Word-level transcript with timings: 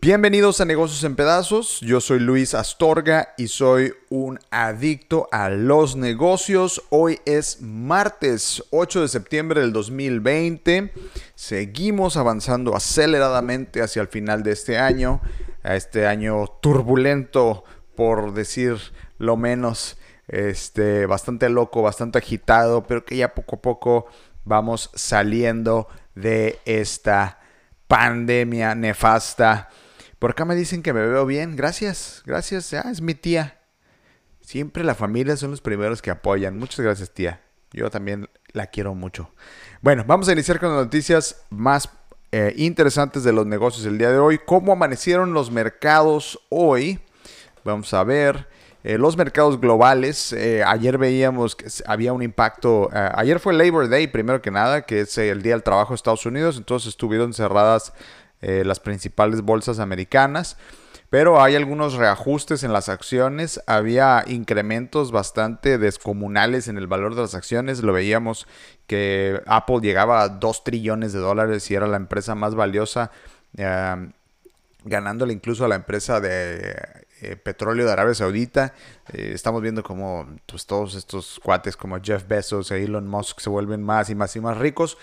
Bienvenidos 0.00 0.60
a 0.60 0.64
Negocios 0.64 1.02
en 1.02 1.16
Pedazos, 1.16 1.80
yo 1.80 2.00
soy 2.00 2.20
Luis 2.20 2.54
Astorga 2.54 3.34
y 3.36 3.48
soy 3.48 3.94
un 4.10 4.38
adicto 4.52 5.28
a 5.32 5.48
los 5.48 5.96
negocios. 5.96 6.84
Hoy 6.90 7.18
es 7.24 7.60
martes 7.60 8.62
8 8.70 9.00
de 9.00 9.08
septiembre 9.08 9.62
del 9.62 9.72
2020, 9.72 10.92
seguimos 11.34 12.16
avanzando 12.16 12.76
aceleradamente 12.76 13.82
hacia 13.82 14.02
el 14.02 14.08
final 14.08 14.44
de 14.44 14.52
este 14.52 14.78
año, 14.78 15.20
a 15.64 15.74
este 15.74 16.06
año 16.06 16.46
turbulento 16.60 17.64
por 17.96 18.34
decir 18.34 18.76
lo 19.18 19.36
menos, 19.36 19.96
este, 20.28 21.06
bastante 21.06 21.48
loco, 21.48 21.82
bastante 21.82 22.18
agitado, 22.18 22.84
pero 22.84 23.04
que 23.04 23.16
ya 23.16 23.34
poco 23.34 23.56
a 23.56 23.62
poco 23.62 24.06
vamos 24.44 24.90
saliendo 24.94 25.88
de 26.14 26.58
esta 26.64 27.40
pandemia 27.88 28.74
nefasta 28.74 29.68
por 30.18 30.30
acá 30.30 30.44
me 30.44 30.54
dicen 30.54 30.82
que 30.82 30.92
me 30.92 31.06
veo 31.06 31.26
bien. 31.26 31.56
Gracias, 31.56 32.22
gracias. 32.24 32.72
Ah, 32.72 32.90
es 32.90 33.00
mi 33.02 33.14
tía. 33.14 33.58
Siempre 34.40 34.84
la 34.84 34.94
familia 34.94 35.36
son 35.36 35.50
los 35.50 35.60
primeros 35.60 36.00
que 36.00 36.10
apoyan. 36.10 36.58
Muchas 36.58 36.80
gracias, 36.80 37.10
tía. 37.10 37.42
Yo 37.72 37.90
también 37.90 38.28
la 38.52 38.66
quiero 38.68 38.94
mucho. 38.94 39.30
Bueno, 39.82 40.04
vamos 40.06 40.28
a 40.28 40.32
iniciar 40.32 40.58
con 40.58 40.70
las 40.70 40.84
noticias 40.84 41.44
más 41.50 41.90
eh, 42.32 42.54
interesantes 42.56 43.24
de 43.24 43.32
los 43.32 43.46
negocios 43.46 43.84
el 43.86 43.98
día 43.98 44.10
de 44.10 44.18
hoy. 44.18 44.38
¿Cómo 44.38 44.72
amanecieron 44.72 45.34
los 45.34 45.50
mercados 45.50 46.40
hoy? 46.48 47.00
Vamos 47.64 47.92
a 47.92 48.02
ver. 48.02 48.48
Eh, 48.86 48.98
los 48.98 49.16
mercados 49.16 49.60
globales, 49.60 50.32
eh, 50.32 50.62
ayer 50.64 50.96
veíamos 50.96 51.56
que 51.56 51.66
había 51.86 52.12
un 52.12 52.22
impacto, 52.22 52.88
ayer 52.92 53.40
fue 53.40 53.52
Labor 53.52 53.88
Day 53.88 54.06
primero 54.06 54.40
que 54.40 54.52
nada, 54.52 54.82
que 54.82 55.00
es 55.00 55.18
el 55.18 55.42
Día 55.42 55.54
del 55.54 55.64
Trabajo 55.64 55.90
de 55.90 55.96
Estados 55.96 56.24
Unidos, 56.24 56.56
entonces 56.56 56.90
estuvieron 56.90 57.34
cerradas 57.34 57.92
eh, 58.42 58.62
las 58.64 58.78
principales 58.78 59.42
bolsas 59.42 59.80
americanas. 59.80 60.56
Pero 61.10 61.42
hay 61.42 61.56
algunos 61.56 61.94
reajustes 61.94 62.62
en 62.62 62.72
las 62.72 62.88
acciones. 62.88 63.60
Había 63.66 64.22
incrementos 64.28 65.10
bastante 65.10 65.78
descomunales 65.78 66.68
en 66.68 66.78
el 66.78 66.86
valor 66.86 67.16
de 67.16 67.22
las 67.22 67.34
acciones. 67.34 67.82
Lo 67.82 67.92
veíamos 67.92 68.46
que 68.86 69.40
Apple 69.46 69.80
llegaba 69.82 70.22
a 70.22 70.28
2 70.28 70.62
trillones 70.62 71.12
de 71.12 71.18
dólares 71.18 71.68
y 71.72 71.74
era 71.74 71.88
la 71.88 71.96
empresa 71.96 72.36
más 72.36 72.54
valiosa, 72.54 73.10
eh, 73.56 74.10
ganándole 74.84 75.32
incluso 75.32 75.64
a 75.64 75.68
la 75.68 75.74
empresa 75.74 76.20
de 76.20 77.05
eh, 77.20 77.36
petróleo 77.36 77.86
de 77.86 77.92
Arabia 77.92 78.14
Saudita. 78.14 78.74
estamos 79.12 79.62
viendo 79.62 79.82
como 79.82 80.28
pues, 80.46 80.66
todos 80.66 80.94
estos 80.94 81.40
cuates 81.42 81.76
como 81.76 82.00
Jeff 82.00 82.26
Bezos 82.26 82.70
e 82.70 82.82
Elon 82.82 83.06
Musk 83.06 83.40
se 83.40 83.50
vuelven 83.50 83.82
más 83.82 84.10
y 84.10 84.14
más 84.14 84.34
y 84.36 84.40
más 84.40 84.58
ricos. 84.58 84.98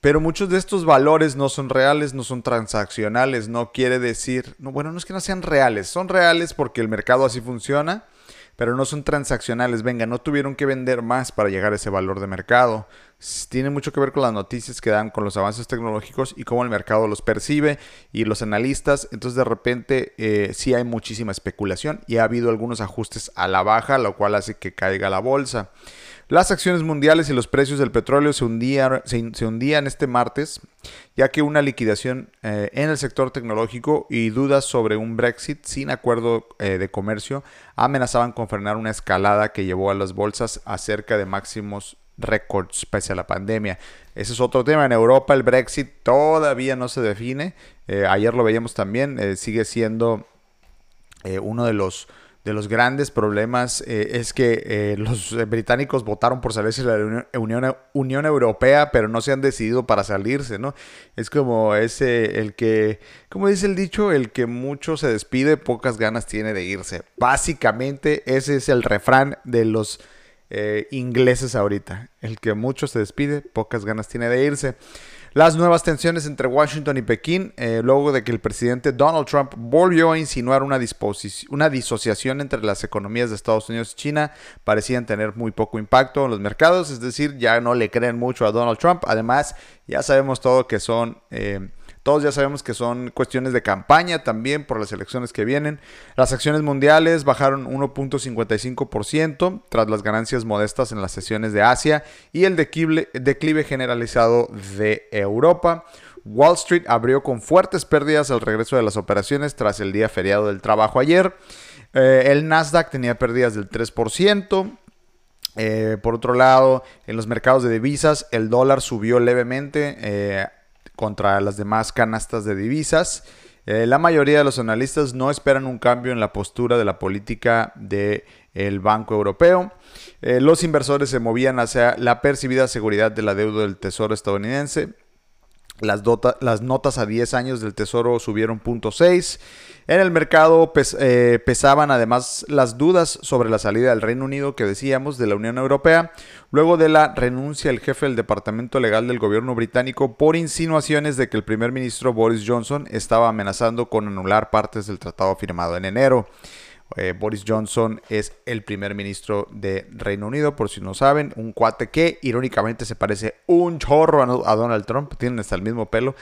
Pero 0.00 0.20
muchos 0.20 0.48
de 0.48 0.58
estos 0.58 0.84
valores 0.84 1.36
no 1.36 1.48
son 1.48 1.68
reales, 1.68 2.14
no 2.14 2.22
son 2.22 2.42
transaccionales, 2.42 3.48
no 3.48 3.72
quiere 3.72 3.98
decir, 3.98 4.54
no, 4.58 4.70
bueno, 4.70 4.92
no 4.92 4.98
es 4.98 5.04
que 5.04 5.12
no 5.12 5.20
sean 5.20 5.42
reales, 5.42 5.88
son 5.88 6.08
reales 6.08 6.54
porque 6.54 6.80
el 6.80 6.88
mercado 6.88 7.24
así 7.24 7.40
funciona, 7.40 8.04
pero 8.56 8.74
no 8.74 8.84
son 8.84 9.04
transaccionales. 9.04 9.82
Venga, 9.82 10.06
no 10.06 10.18
tuvieron 10.18 10.56
que 10.56 10.66
vender 10.66 11.02
más 11.02 11.30
para 11.30 11.50
llegar 11.50 11.72
a 11.72 11.76
ese 11.76 11.90
valor 11.90 12.20
de 12.20 12.26
mercado. 12.26 12.88
Tiene 13.48 13.70
mucho 13.70 13.92
que 13.92 14.00
ver 14.00 14.12
con 14.12 14.22
las 14.22 14.32
noticias 14.32 14.80
que 14.80 14.90
dan, 14.90 15.10
con 15.10 15.24
los 15.24 15.36
avances 15.36 15.66
tecnológicos 15.66 16.34
y 16.36 16.44
cómo 16.44 16.62
el 16.62 16.70
mercado 16.70 17.06
los 17.06 17.22
percibe 17.22 17.78
y 18.12 18.24
los 18.24 18.42
analistas. 18.42 19.08
Entonces 19.12 19.36
de 19.36 19.44
repente 19.44 20.14
eh, 20.18 20.52
sí 20.54 20.74
hay 20.74 20.84
muchísima 20.84 21.32
especulación 21.32 22.00
y 22.06 22.16
ha 22.16 22.24
habido 22.24 22.50
algunos 22.50 22.80
ajustes 22.80 23.30
a 23.34 23.48
la 23.48 23.62
baja, 23.62 23.98
lo 23.98 24.16
cual 24.16 24.34
hace 24.34 24.56
que 24.56 24.74
caiga 24.74 25.10
la 25.10 25.20
bolsa. 25.20 25.70
Las 26.28 26.50
acciones 26.50 26.82
mundiales 26.82 27.30
y 27.30 27.32
los 27.32 27.46
precios 27.46 27.78
del 27.78 27.92
petróleo 27.92 28.32
se 28.32 28.44
hundían, 28.44 29.00
se, 29.04 29.46
hundían 29.46 29.86
este 29.86 30.08
martes, 30.08 30.60
ya 31.16 31.28
que 31.28 31.40
una 31.40 31.62
liquidación 31.62 32.30
eh, 32.42 32.68
en 32.72 32.90
el 32.90 32.98
sector 32.98 33.30
tecnológico 33.30 34.08
y 34.10 34.30
dudas 34.30 34.64
sobre 34.64 34.96
un 34.96 35.16
Brexit 35.16 35.64
sin 35.64 35.88
acuerdo 35.88 36.48
eh, 36.58 36.78
de 36.78 36.90
comercio 36.90 37.44
amenazaban 37.76 38.32
con 38.32 38.48
frenar 38.48 38.76
una 38.76 38.90
escalada 38.90 39.52
que 39.52 39.66
llevó 39.66 39.92
a 39.92 39.94
las 39.94 40.14
bolsas 40.14 40.60
a 40.64 40.78
cerca 40.78 41.16
de 41.16 41.26
máximos 41.26 41.96
récords 42.18 42.86
pese 42.86 43.12
a 43.12 43.16
la 43.16 43.28
pandemia. 43.28 43.78
Ese 44.16 44.32
es 44.32 44.40
otro 44.40 44.64
tema. 44.64 44.84
En 44.84 44.90
Europa 44.90 45.32
el 45.32 45.44
Brexit 45.44 46.02
todavía 46.02 46.74
no 46.74 46.88
se 46.88 47.02
define. 47.02 47.54
Eh, 47.86 48.04
ayer 48.04 48.34
lo 48.34 48.42
veíamos 48.42 48.74
también. 48.74 49.36
sigue 49.36 49.64
siendo 49.64 50.26
uno 51.40 51.64
de 51.64 51.72
los 51.72 52.08
de 52.46 52.52
los 52.52 52.68
grandes 52.68 53.10
problemas 53.10 53.82
eh, 53.88 54.10
es 54.12 54.32
que 54.32 54.62
eh, 54.66 54.94
los 54.96 55.36
británicos 55.48 56.04
votaron 56.04 56.40
por 56.40 56.52
salirse 56.52 56.84
de 56.84 56.96
la 56.96 57.26
Unión, 57.40 57.76
Unión, 57.92 58.24
Europea, 58.24 58.92
pero 58.92 59.08
no 59.08 59.20
se 59.20 59.32
han 59.32 59.40
decidido 59.40 59.84
para 59.84 60.04
salirse, 60.04 60.56
¿no? 60.56 60.72
Es 61.16 61.28
como 61.28 61.74
ese, 61.74 62.38
el 62.38 62.54
que, 62.54 63.00
como 63.28 63.48
dice 63.48 63.66
el 63.66 63.74
dicho, 63.74 64.12
el 64.12 64.30
que 64.30 64.46
mucho 64.46 64.96
se 64.96 65.08
despide, 65.08 65.56
pocas 65.56 65.98
ganas 65.98 66.26
tiene 66.26 66.52
de 66.52 66.62
irse. 66.62 67.02
Básicamente 67.16 68.22
ese 68.26 68.54
es 68.54 68.68
el 68.68 68.84
refrán 68.84 69.38
de 69.42 69.64
los 69.64 69.98
eh, 70.48 70.86
ingleses 70.92 71.56
ahorita. 71.56 72.10
El 72.20 72.38
que 72.38 72.54
mucho 72.54 72.86
se 72.86 73.00
despide, 73.00 73.40
pocas 73.40 73.84
ganas 73.84 74.06
tiene 74.06 74.28
de 74.28 74.44
irse. 74.44 74.76
Las 75.36 75.54
nuevas 75.54 75.82
tensiones 75.82 76.24
entre 76.24 76.48
Washington 76.48 76.96
y 76.96 77.02
Pekín, 77.02 77.52
eh, 77.58 77.82
luego 77.84 78.10
de 78.10 78.24
que 78.24 78.32
el 78.32 78.40
presidente 78.40 78.90
Donald 78.92 79.26
Trump 79.26 79.52
volvió 79.54 80.12
a 80.12 80.18
insinuar 80.18 80.62
una, 80.62 80.80
una 81.50 81.68
disociación 81.68 82.40
entre 82.40 82.62
las 82.62 82.84
economías 82.84 83.28
de 83.28 83.36
Estados 83.36 83.68
Unidos 83.68 83.92
y 83.92 83.96
China, 83.96 84.32
parecían 84.64 85.04
tener 85.04 85.36
muy 85.36 85.50
poco 85.50 85.78
impacto 85.78 86.24
en 86.24 86.30
los 86.30 86.40
mercados, 86.40 86.90
es 86.90 87.00
decir, 87.00 87.36
ya 87.36 87.60
no 87.60 87.74
le 87.74 87.90
creen 87.90 88.18
mucho 88.18 88.46
a 88.46 88.50
Donald 88.50 88.78
Trump. 88.78 89.02
Además, 89.06 89.54
ya 89.86 90.02
sabemos 90.02 90.40
todo 90.40 90.66
que 90.66 90.80
son... 90.80 91.18
Eh, 91.30 91.68
todos 92.06 92.22
ya 92.22 92.30
sabemos 92.30 92.62
que 92.62 92.72
son 92.72 93.10
cuestiones 93.10 93.52
de 93.52 93.62
campaña 93.62 94.22
también 94.22 94.64
por 94.64 94.78
las 94.78 94.92
elecciones 94.92 95.32
que 95.32 95.44
vienen. 95.44 95.80
Las 96.14 96.32
acciones 96.32 96.62
mundiales 96.62 97.24
bajaron 97.24 97.66
1.55% 97.66 99.62
tras 99.68 99.90
las 99.90 100.04
ganancias 100.04 100.44
modestas 100.44 100.92
en 100.92 101.02
las 101.02 101.10
sesiones 101.10 101.52
de 101.52 101.62
Asia 101.62 102.04
y 102.32 102.44
el 102.44 102.54
declive, 102.54 103.64
generalizado 103.64 104.46
de 104.78 105.08
Europa. 105.10 105.84
Wall 106.24 106.54
Street 106.54 106.84
abrió 106.86 107.24
con 107.24 107.42
fuertes 107.42 107.84
pérdidas 107.84 108.30
al 108.30 108.40
regreso 108.40 108.76
de 108.76 108.84
las 108.84 108.96
operaciones 108.96 109.56
tras 109.56 109.80
el 109.80 109.90
día 109.90 110.08
feriado 110.08 110.46
del 110.46 110.62
trabajo 110.62 111.00
ayer. 111.00 111.34
Eh, 111.92 112.26
el 112.26 112.46
Nasdaq 112.46 112.88
tenía 112.88 113.18
pérdidas 113.18 113.56
del 113.56 113.68
3%. 113.68 114.78
Eh, 115.56 115.96
por 116.00 116.14
otro 116.14 116.34
lado, 116.34 116.84
en 117.08 117.16
los 117.16 117.26
mercados 117.26 117.64
de 117.64 117.70
divisas, 117.70 118.28
el 118.30 118.48
dólar 118.48 118.80
subió 118.80 119.18
levemente 119.18 119.96
eh, 120.00 120.46
contra 120.94 121.40
las 121.40 121.56
demás 121.56 121.92
canastas 121.92 122.44
de 122.44 122.54
divisas. 122.54 123.24
Eh, 123.66 123.86
la 123.86 123.98
mayoría 123.98 124.38
de 124.38 124.44
los 124.44 124.60
analistas 124.60 125.12
no 125.12 125.30
esperan 125.30 125.66
un 125.66 125.78
cambio 125.78 126.12
en 126.12 126.20
la 126.20 126.32
postura 126.32 126.78
de 126.78 126.84
la 126.84 127.00
política 127.00 127.72
del 127.74 128.80
Banco 128.80 129.14
Europeo. 129.14 129.72
Eh, 130.22 130.40
los 130.40 130.62
inversores 130.62 131.10
se 131.10 131.18
movían 131.18 131.58
hacia 131.58 131.96
la 131.98 132.20
percibida 132.20 132.68
seguridad 132.68 133.10
de 133.10 133.22
la 133.22 133.34
deuda 133.34 133.62
del 133.62 133.76
Tesoro 133.76 134.14
estadounidense. 134.14 134.94
Las, 135.80 136.62
notas 136.62 136.98
a 136.98 137.06
10 137.06 137.34
años 137.34 137.60
del 137.60 137.74
Tesoro 137.74 138.18
subieron 138.18 138.62
0.6 138.62 139.38
en 139.88 140.00
el 140.00 140.10
mercado 140.10 140.72
eh, 140.98 141.38
pesaban 141.46 141.92
además 141.92 142.44
las 142.48 142.76
dudas 142.76 143.20
sobre 143.22 143.48
la 143.50 143.60
salida 143.60 143.90
del 143.90 144.02
Reino 144.02 144.24
Unido 144.24 144.56
que 144.56 144.64
decíamos 144.64 145.16
de 145.16 145.28
la 145.28 145.36
Unión 145.36 145.58
Europea, 145.58 146.10
luego 146.50 146.76
de 146.76 146.88
la 146.88 147.14
renuncia 147.14 147.70
del 147.70 147.78
jefe 147.78 148.06
del 148.06 148.16
Departamento 148.16 148.80
Legal 148.80 149.06
del 149.06 149.20
gobierno 149.20 149.54
británico 149.54 150.16
por 150.16 150.34
insinuaciones 150.34 151.16
de 151.16 151.28
que 151.28 151.36
el 151.36 151.44
primer 151.44 151.70
ministro 151.70 152.12
Boris 152.12 152.42
Johnson 152.44 152.88
estaba 152.90 153.28
amenazando 153.28 153.88
con 153.88 154.08
anular 154.08 154.50
partes 154.50 154.88
del 154.88 154.98
tratado 154.98 155.36
firmado 155.36 155.76
en 155.76 155.84
enero. 155.84 156.26
Eh, 156.94 157.14
Boris 157.18 157.44
Johnson 157.46 158.00
es 158.08 158.32
el 158.46 158.62
primer 158.62 158.94
ministro 158.94 159.48
de 159.50 159.88
Reino 159.90 160.28
Unido, 160.28 160.54
por 160.54 160.70
si 160.70 160.80
no 160.80 160.94
saben, 160.94 161.32
un 161.34 161.52
cuate 161.52 161.88
que 161.88 162.18
irónicamente 162.22 162.84
se 162.84 162.94
parece 162.94 163.34
un 163.46 163.78
chorro 163.78 164.22
a, 164.22 164.56
Donald 164.56 164.86
Trump, 164.86 165.14
tienen 165.18 165.40
hasta 165.40 165.56
el 165.56 165.62
mismo 165.62 165.90
pelo. 165.90 166.14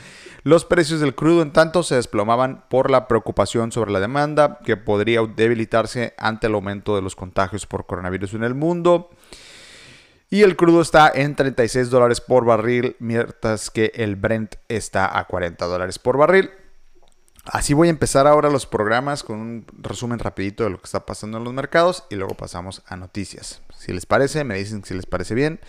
Los 0.43 0.65
precios 0.65 1.01
del 1.01 1.15
crudo 1.15 1.43
en 1.43 1.53
tanto 1.53 1.83
se 1.83 1.97
desplomaban 1.97 2.65
por 2.71 2.91
la 2.91 3.07
preocupación 3.09 3.73
sobre 3.73 3.93
la 3.93 4.01
demanda 4.01 4.59
que 4.65 4.77
podría 4.77 5.21
debilitarse 5.23 6.15
ante 6.17 6.47
el 6.47 6.55
aumento 6.55 6.97
de 6.97 7.03
los 7.03 7.15
contagios 7.15 7.67
por 7.67 7.85
coronavirus 7.85 8.35
en 8.35 8.45
el 8.45 8.55
mundo. 8.55 9.11
Y 10.31 10.43
el 10.43 10.57
crudo 10.57 10.81
está 10.81 11.13
en 11.15 11.37
36 11.37 11.91
dólares 11.91 12.21
por 12.21 12.45
barril, 12.45 12.97
mientras 12.99 13.71
que 13.71 13.93
el 13.95 14.17
Brent 14.17 14.57
está 14.69 15.17
a 15.17 15.27
40 15.27 15.65
dólares 15.67 15.99
por 15.99 16.17
barril. 16.17 16.51
Así 17.47 17.75
voy 17.75 17.89
a 17.89 17.91
empezar 17.91 18.27
ahora 18.27 18.49
los 18.49 18.67
programas 18.67 19.23
con 19.23 19.39
un 19.39 19.67
resumen 19.79 20.19
rapidito 20.19 20.65
de 20.65 20.71
lo 20.71 20.79
que 20.79 20.87
está 20.87 21.05
pasando 21.05 21.39
en 21.39 21.45
los 21.45 21.53
mercados 21.53 22.05
y 22.09 22.15
luego 22.15 22.35
pasamos 22.35 22.83
a 22.87 22.97
noticias. 22.97 23.61
Si 23.79 23.93
les 23.93 24.07
parece, 24.07 24.45
me 24.45 24.57
dicen 24.57 24.85
si 24.85 24.95
les 24.95 25.07
parece 25.07 25.35
bien. 25.35 25.61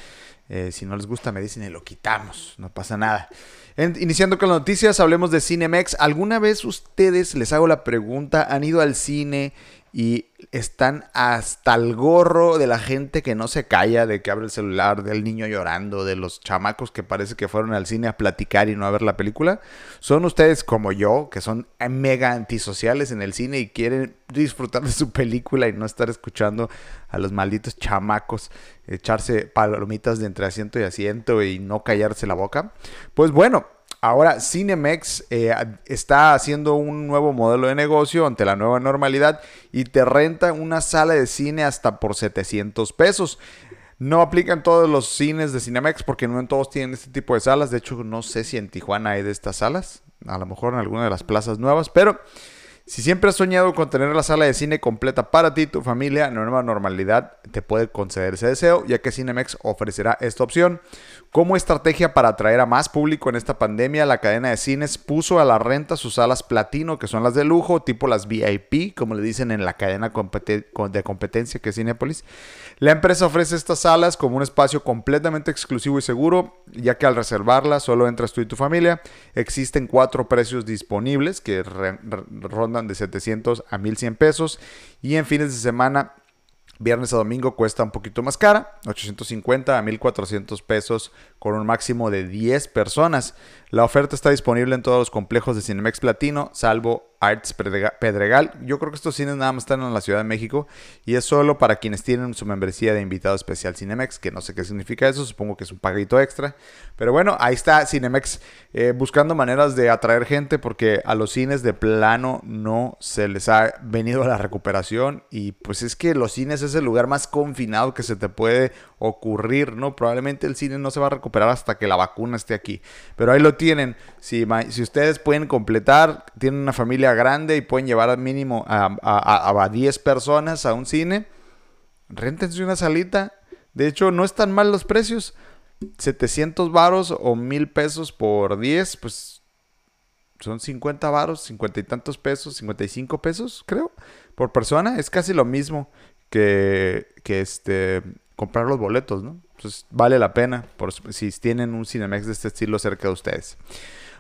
Eh, 0.48 0.72
si 0.72 0.86
no 0.86 0.96
les 0.96 1.08
gusta, 1.08 1.32
me 1.32 1.42
dicen 1.42 1.64
y 1.64 1.70
lo 1.70 1.84
quitamos. 1.84 2.54
No 2.58 2.70
pasa 2.70 2.98
nada. 2.98 3.30
iniciando 3.78 4.38
con 4.38 4.50
las 4.50 4.60
noticias, 4.60 5.00
hablemos 5.00 5.32
de 5.32 5.42
Cinemex. 5.42 5.98
¿Alguna 6.00 6.40
vez 6.40 6.64
ustedes, 6.64 7.36
les 7.36 7.52
hago 7.52 7.68
la 7.68 7.84
pregunta, 7.84 8.48
han 8.50 8.64
ido 8.64 8.80
al 8.80 8.96
cine 8.96 9.54
y 9.98 10.26
están 10.52 11.06
hasta 11.14 11.74
el 11.74 11.96
gorro 11.96 12.58
de 12.58 12.68
la 12.68 12.80
gente 12.80 13.22
que 13.22 13.34
no 13.34 13.48
se 13.48 13.66
calla, 13.66 14.06
de 14.06 14.22
que 14.22 14.30
abre 14.30 14.44
el 14.44 14.52
celular, 14.52 15.04
del 15.04 15.24
niño 15.24 15.48
llorando, 15.48 16.04
de 16.04 16.18
los 16.18 16.42
chamacos 16.42 16.92
que 16.92 17.02
parece 17.02 17.36
que 17.36 17.48
fueron 17.48 17.74
al 17.74 17.86
cine 17.86 18.10
a 18.10 18.18
platicar 18.18 18.68
y 18.68 18.76
no 18.76 18.86
a 18.86 18.92
ver 18.92 19.04
la 19.04 19.16
película. 19.16 19.62
Son 20.02 20.26
ustedes 20.26 20.66
como 20.66 20.92
yo, 20.92 21.30
que 21.32 21.40
son 21.40 21.70
mega 21.90 22.34
antisociales 22.34 23.12
en 23.12 23.22
el 23.22 23.32
cine 23.32 23.60
y 23.60 23.70
quieren 23.70 24.18
disfrutar 24.28 24.84
de 24.84 24.92
su 24.92 25.12
película 25.12 25.70
y 25.70 25.72
no 25.72 25.86
estar 25.86 26.10
escuchando 26.10 26.70
a 27.08 27.18
los 27.18 27.32
malditos 27.32 27.78
chamacos 27.78 28.52
echarse 28.88 29.48
palomitas 29.48 30.20
de 30.20 30.26
entre 30.26 30.46
asiento 30.46 30.78
y 30.78 30.84
asiento 30.84 31.42
y 31.42 31.60
no 31.60 31.86
callarse 31.86 32.28
la 32.28 32.34
boca. 32.34 32.74
Pues 33.14 33.32
bueno, 33.32 33.66
Ahora, 34.06 34.40
Cinemex 34.40 35.26
eh, 35.32 35.52
está 35.88 36.36
haciendo 36.36 36.76
un 36.76 37.08
nuevo 37.08 37.34
modelo 37.34 37.66
de 37.66 37.74
negocio 37.74 38.28
ante 38.28 38.46
la 38.46 38.56
nueva 38.56 38.80
normalidad 38.80 39.42
y 39.72 39.86
te 39.86 40.06
renta 40.06 40.54
una 40.54 40.82
sala 40.82 41.16
de 41.16 41.26
cine 41.26 41.64
hasta 41.64 42.00
por 42.00 42.14
700 42.14 42.94
pesos. 42.94 43.40
No 43.98 44.22
aplican 44.22 44.62
todos 44.62 44.88
los 44.88 45.10
cines 45.10 45.54
de 45.54 45.60
Cinemex 45.60 46.04
porque 46.04 46.28
no 46.28 46.40
en 46.40 46.48
todos 46.48 46.70
tienen 46.70 46.94
este 46.94 47.10
tipo 47.10 47.34
de 47.34 47.40
salas. 47.40 47.72
De 47.72 47.80
hecho, 47.80 48.04
no 48.04 48.22
sé 48.22 48.44
si 48.44 48.58
en 48.58 48.70
Tijuana 48.70 49.10
hay 49.10 49.24
de 49.24 49.32
estas 49.32 49.56
salas. 49.56 50.04
A 50.28 50.38
lo 50.38 50.46
mejor 50.46 50.74
en 50.74 50.82
alguna 50.82 51.06
de 51.06 51.10
las 51.10 51.24
plazas 51.24 51.58
nuevas. 51.58 51.90
Pero 51.90 52.20
si 52.88 53.02
siempre 53.02 53.32
has 53.32 53.36
soñado 53.36 53.74
con 53.74 53.90
tener 53.90 54.16
la 54.16 54.22
sala 54.22 54.46
de 54.46 54.54
cine 54.54 54.80
completa 54.80 55.32
para 55.32 55.56
ti 55.56 55.66
tu 55.66 55.82
familia, 55.82 56.30
nueva 56.30 56.62
normalidad 56.62 57.38
te 57.52 57.64
puede 57.64 57.88
conceder 57.88 58.36
ese 58.36 58.46
deseo, 58.46 58.86
ya 58.86 59.00
que 59.00 59.12
Cinemex 59.12 59.58
ofrecerá 59.64 60.20
esta 60.22 60.44
opción. 60.44 60.80
Como 61.32 61.56
estrategia 61.56 62.14
para 62.14 62.30
atraer 62.30 62.60
a 62.60 62.68
más 62.68 62.88
público 62.88 63.30
en 63.30 63.38
esta 63.38 63.58
pandemia, 63.58 64.06
la 64.06 64.20
cadena 64.20 64.52
de 64.52 64.58
cines 64.58 65.00
puso 65.00 65.40
a 65.40 65.46
la 65.46 65.58
renta 65.58 65.98
sus 65.98 66.14
salas 66.14 66.44
platino, 66.44 67.00
que 67.00 67.08
son 67.08 67.24
las 67.24 67.34
de 67.34 67.44
lujo, 67.44 67.82
tipo 67.82 68.08
las 68.08 68.28
VIP, 68.28 68.96
como 68.96 69.16
le 69.16 69.24
dicen 69.24 69.50
en 69.50 69.66
la 69.66 69.74
cadena 69.74 70.14
de 70.90 71.04
competencia 71.04 71.60
que 71.60 71.70
es 71.70 71.76
Cinepolis. 71.76 72.24
La 72.78 72.92
empresa 72.92 73.26
ofrece 73.26 73.56
estas 73.56 73.80
salas 73.80 74.16
como 74.16 74.38
un 74.38 74.44
espacio 74.44 74.84
completamente 74.84 75.50
exclusivo 75.50 75.98
y 75.98 76.04
seguro, 76.04 76.64
ya 76.68 76.98
que 77.00 77.06
al 77.06 77.16
reservarla 77.16 77.80
solo 77.80 78.08
entras 78.08 78.32
tú 78.32 78.42
y 78.42 78.46
tu 78.46 78.56
familia. 78.56 79.02
Existen 79.34 79.88
cuatro 79.88 80.30
precios 80.30 80.66
disponibles 80.66 81.42
que 81.42 81.64
rondan 81.64 82.75
de 82.84 82.96
700 82.96 83.64
a 83.70 83.78
1100 83.78 84.16
pesos. 84.16 84.60
Y 85.02 85.16
en 85.16 85.26
fines 85.26 85.54
de 85.54 85.60
semana, 85.60 86.14
viernes 86.80 87.14
a 87.14 87.18
domingo, 87.18 87.56
cuesta 87.56 87.84
un 87.84 87.92
poquito 87.92 88.22
más 88.22 88.38
cara, 88.38 88.80
850 88.86 89.78
a 89.78 89.82
1400 89.82 90.62
pesos 90.62 91.12
con 91.46 91.54
un 91.54 91.68
máximo 91.68 92.10
de 92.10 92.28
10 92.28 92.70
personas. 92.70 93.36
La 93.70 93.84
oferta 93.84 94.16
está 94.16 94.32
disponible 94.32 94.74
en 94.74 94.82
todos 94.82 94.98
los 94.98 95.12
complejos 95.12 95.56
de 95.56 95.62
Cinemex 95.62 96.00
Platino, 96.00 96.50
salvo 96.54 97.16
Arts 97.20 97.54
Pedregal. 97.54 98.54
Yo 98.64 98.80
creo 98.80 98.92
que 98.92 98.96
estos 98.96 99.16
cines 99.16 99.36
nada 99.36 99.52
más 99.52 99.64
están 99.64 99.82
en 99.82 99.94
la 99.94 100.02
Ciudad 100.02 100.20
de 100.20 100.24
México 100.24 100.68
y 101.06 101.16
es 101.16 101.26
solo 101.26 101.58
para 101.58 101.78
quienes 101.78 102.04
tienen 102.04 102.34
su 102.34 102.46
membresía 102.46 102.94
de 102.94 103.02
invitado 103.02 103.36
especial 103.36 103.76
Cinemex, 103.76 104.20
que 104.20 104.32
no 104.32 104.42
sé 104.42 104.56
qué 104.56 104.64
significa 104.64 105.08
eso, 105.08 105.26
supongo 105.26 105.56
que 105.56 105.66
es 105.66 105.72
un 105.72 105.80
paguito 105.80 106.20
extra. 106.20 106.56
Pero 106.96 107.12
bueno, 107.12 107.38
ahí 107.40 107.54
está 107.54 107.86
Cinemex 107.86 108.42
eh, 108.74 108.94
buscando 108.96 109.36
maneras 109.36 109.76
de 109.76 109.90
atraer 109.90 110.26
gente 110.26 110.58
porque 110.60 111.02
a 111.06 111.16
los 111.16 111.32
cines 111.32 111.62
de 111.62 111.74
plano 111.74 112.42
no 112.44 112.98
se 113.00 113.28
les 113.28 113.50
ha 113.50 113.76
venido 113.84 114.24
la 114.26 114.38
recuperación 114.38 115.24
y 115.30 115.52
pues 115.52 115.82
es 115.82 115.96
que 115.96 116.16
los 116.16 116.32
cines 116.32 116.62
es 116.62 116.76
el 116.76 116.86
lugar 116.86 117.08
más 117.08 117.28
confinado 117.28 117.94
que 117.94 118.04
se 118.04 118.16
te 118.16 118.30
puede 118.30 118.72
ocurrir, 119.08 119.76
¿no? 119.76 119.96
Probablemente 119.96 120.48
el 120.48 120.56
cine 120.56 120.78
no 120.78 120.92
se 120.92 121.00
va 121.00 121.08
a 121.08 121.12
recuperar 121.12 121.50
hasta 121.50 121.78
que 121.78 121.88
la 121.88 121.96
vacuna 121.96 122.38
esté 122.38 122.54
aquí, 122.54 122.82
pero 123.16 123.32
ahí 123.32 123.40
lo 123.40 123.56
tienen. 123.56 123.96
Si, 124.20 124.46
si 124.70 124.82
ustedes 124.82 125.20
pueden 125.20 125.48
completar, 125.48 126.26
tienen 126.40 126.62
una 126.62 126.74
familia 126.74 127.14
grande 127.14 127.58
y 127.58 127.62
pueden 127.62 127.88
llevar 127.88 128.10
al 128.10 128.18
mínimo 128.18 128.66
a, 128.68 128.96
a, 129.02 129.70
10 129.70 130.00
personas 130.00 130.66
a 130.66 130.74
un 130.74 130.86
cine, 130.86 131.28
rentense 132.10 132.64
una 132.64 132.76
salita. 132.76 133.34
De 133.74 133.88
hecho, 133.88 134.12
no 134.12 134.24
están 134.24 134.52
mal 134.52 134.72
los 134.72 134.84
precios. 134.84 135.36
700 135.98 136.72
varos 136.72 137.14
o 137.18 137.36
1000 137.36 137.70
pesos 137.72 138.12
por 138.12 138.58
10, 138.60 138.98
pues 138.98 139.42
son 140.40 140.60
50 140.60 141.10
varos, 141.10 141.42
50 141.44 141.80
y 141.80 141.84
tantos 141.84 142.18
pesos, 142.18 142.58
55 142.58 143.22
pesos, 143.22 143.64
creo, 143.66 143.92
por 144.36 144.52
persona. 144.52 144.98
Es 145.00 145.10
casi 145.10 145.34
lo 145.34 145.46
mismo 145.46 145.90
que, 146.30 147.08
que 147.24 147.42
este, 147.42 148.02
comprar 148.36 148.66
los 148.66 148.78
boletos, 148.78 149.24
¿no? 149.24 149.42
Entonces 149.58 149.86
vale 149.90 150.20
la 150.20 150.34
pena 150.34 150.66
por, 150.78 150.92
si 150.92 151.32
tienen 151.32 151.74
un 151.74 151.86
Cinemex 151.86 152.26
de 152.26 152.34
este 152.34 152.50
estilo 152.50 152.78
cerca 152.80 153.08
de 153.08 153.14
ustedes. 153.14 153.58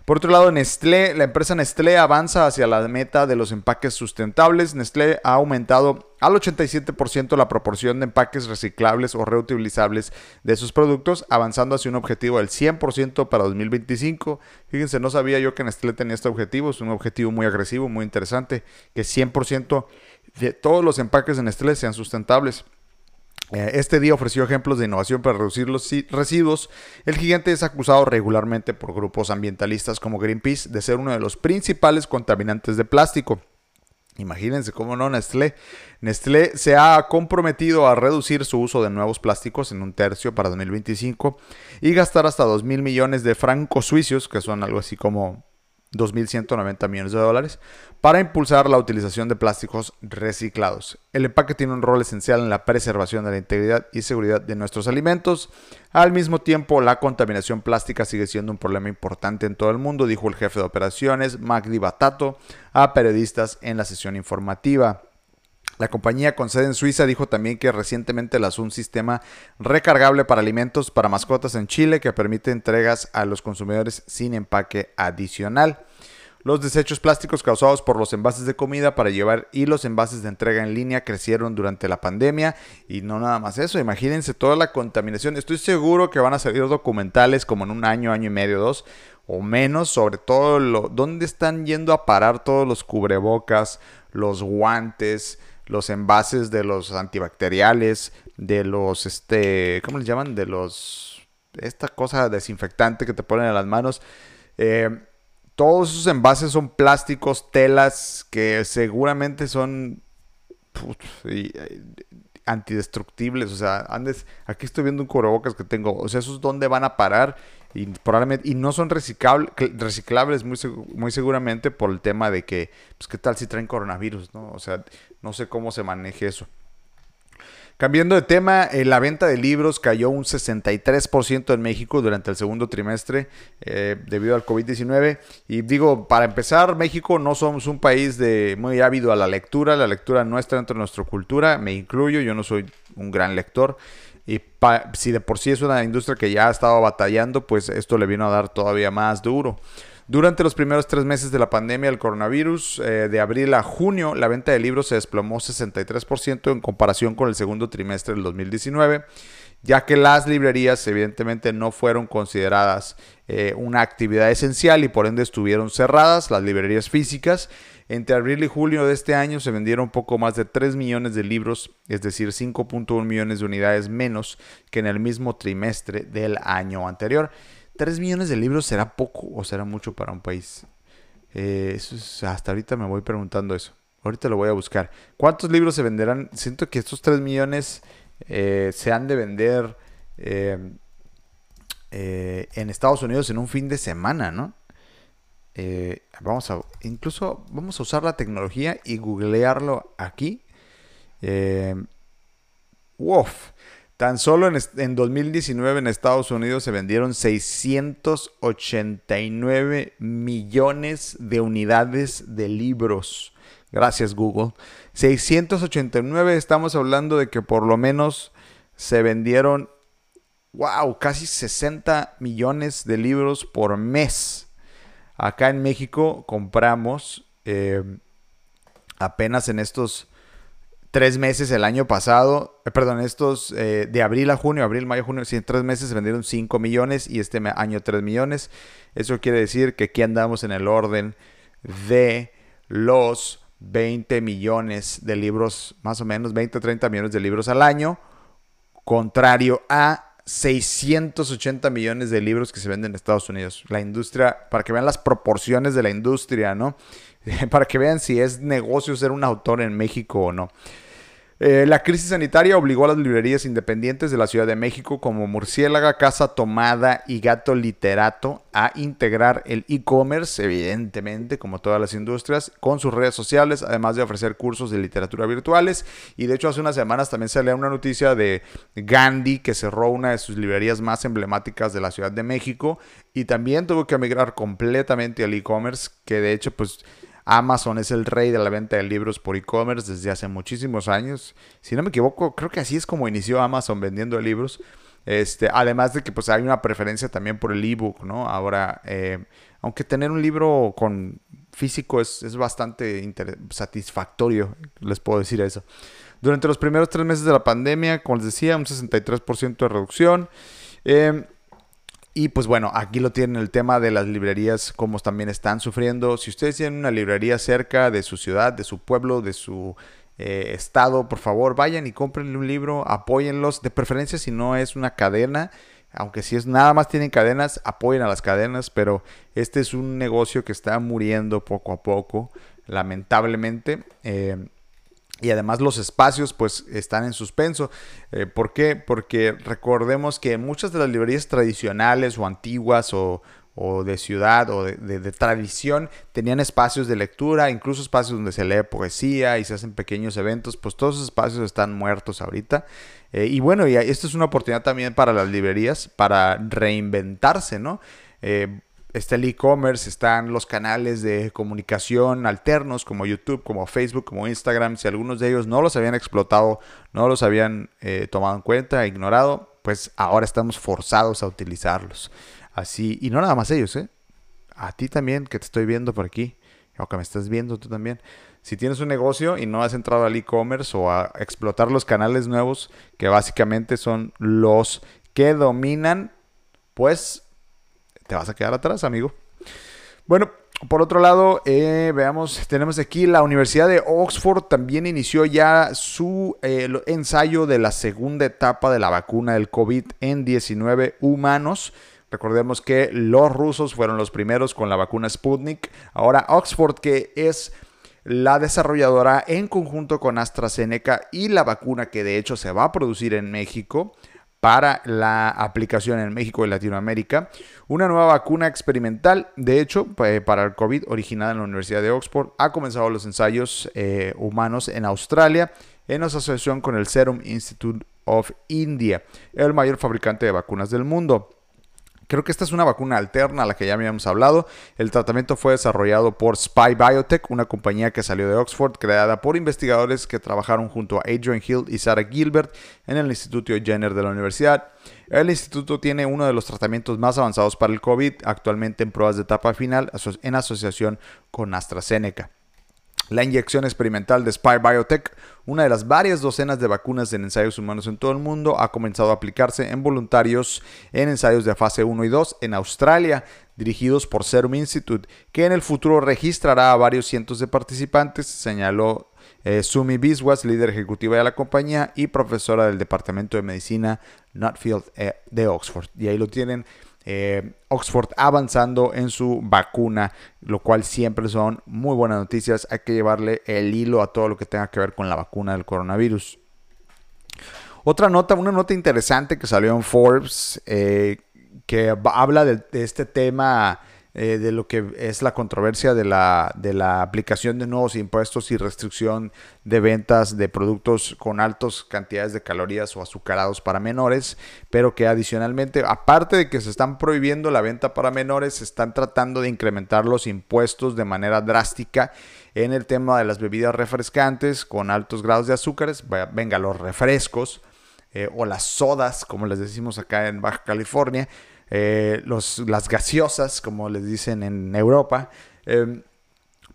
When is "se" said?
36.58-36.78, 125.72-125.84, 154.88-154.96, 169.40-169.52, 185.76-185.84, 188.74-188.92, 206.64-206.72, 218.78-219.04, 235.90-235.94, 252.60-252.68, 348.34-348.44, 349.46-349.54, 412.38-412.52, 506.62-506.70, 508.54-508.64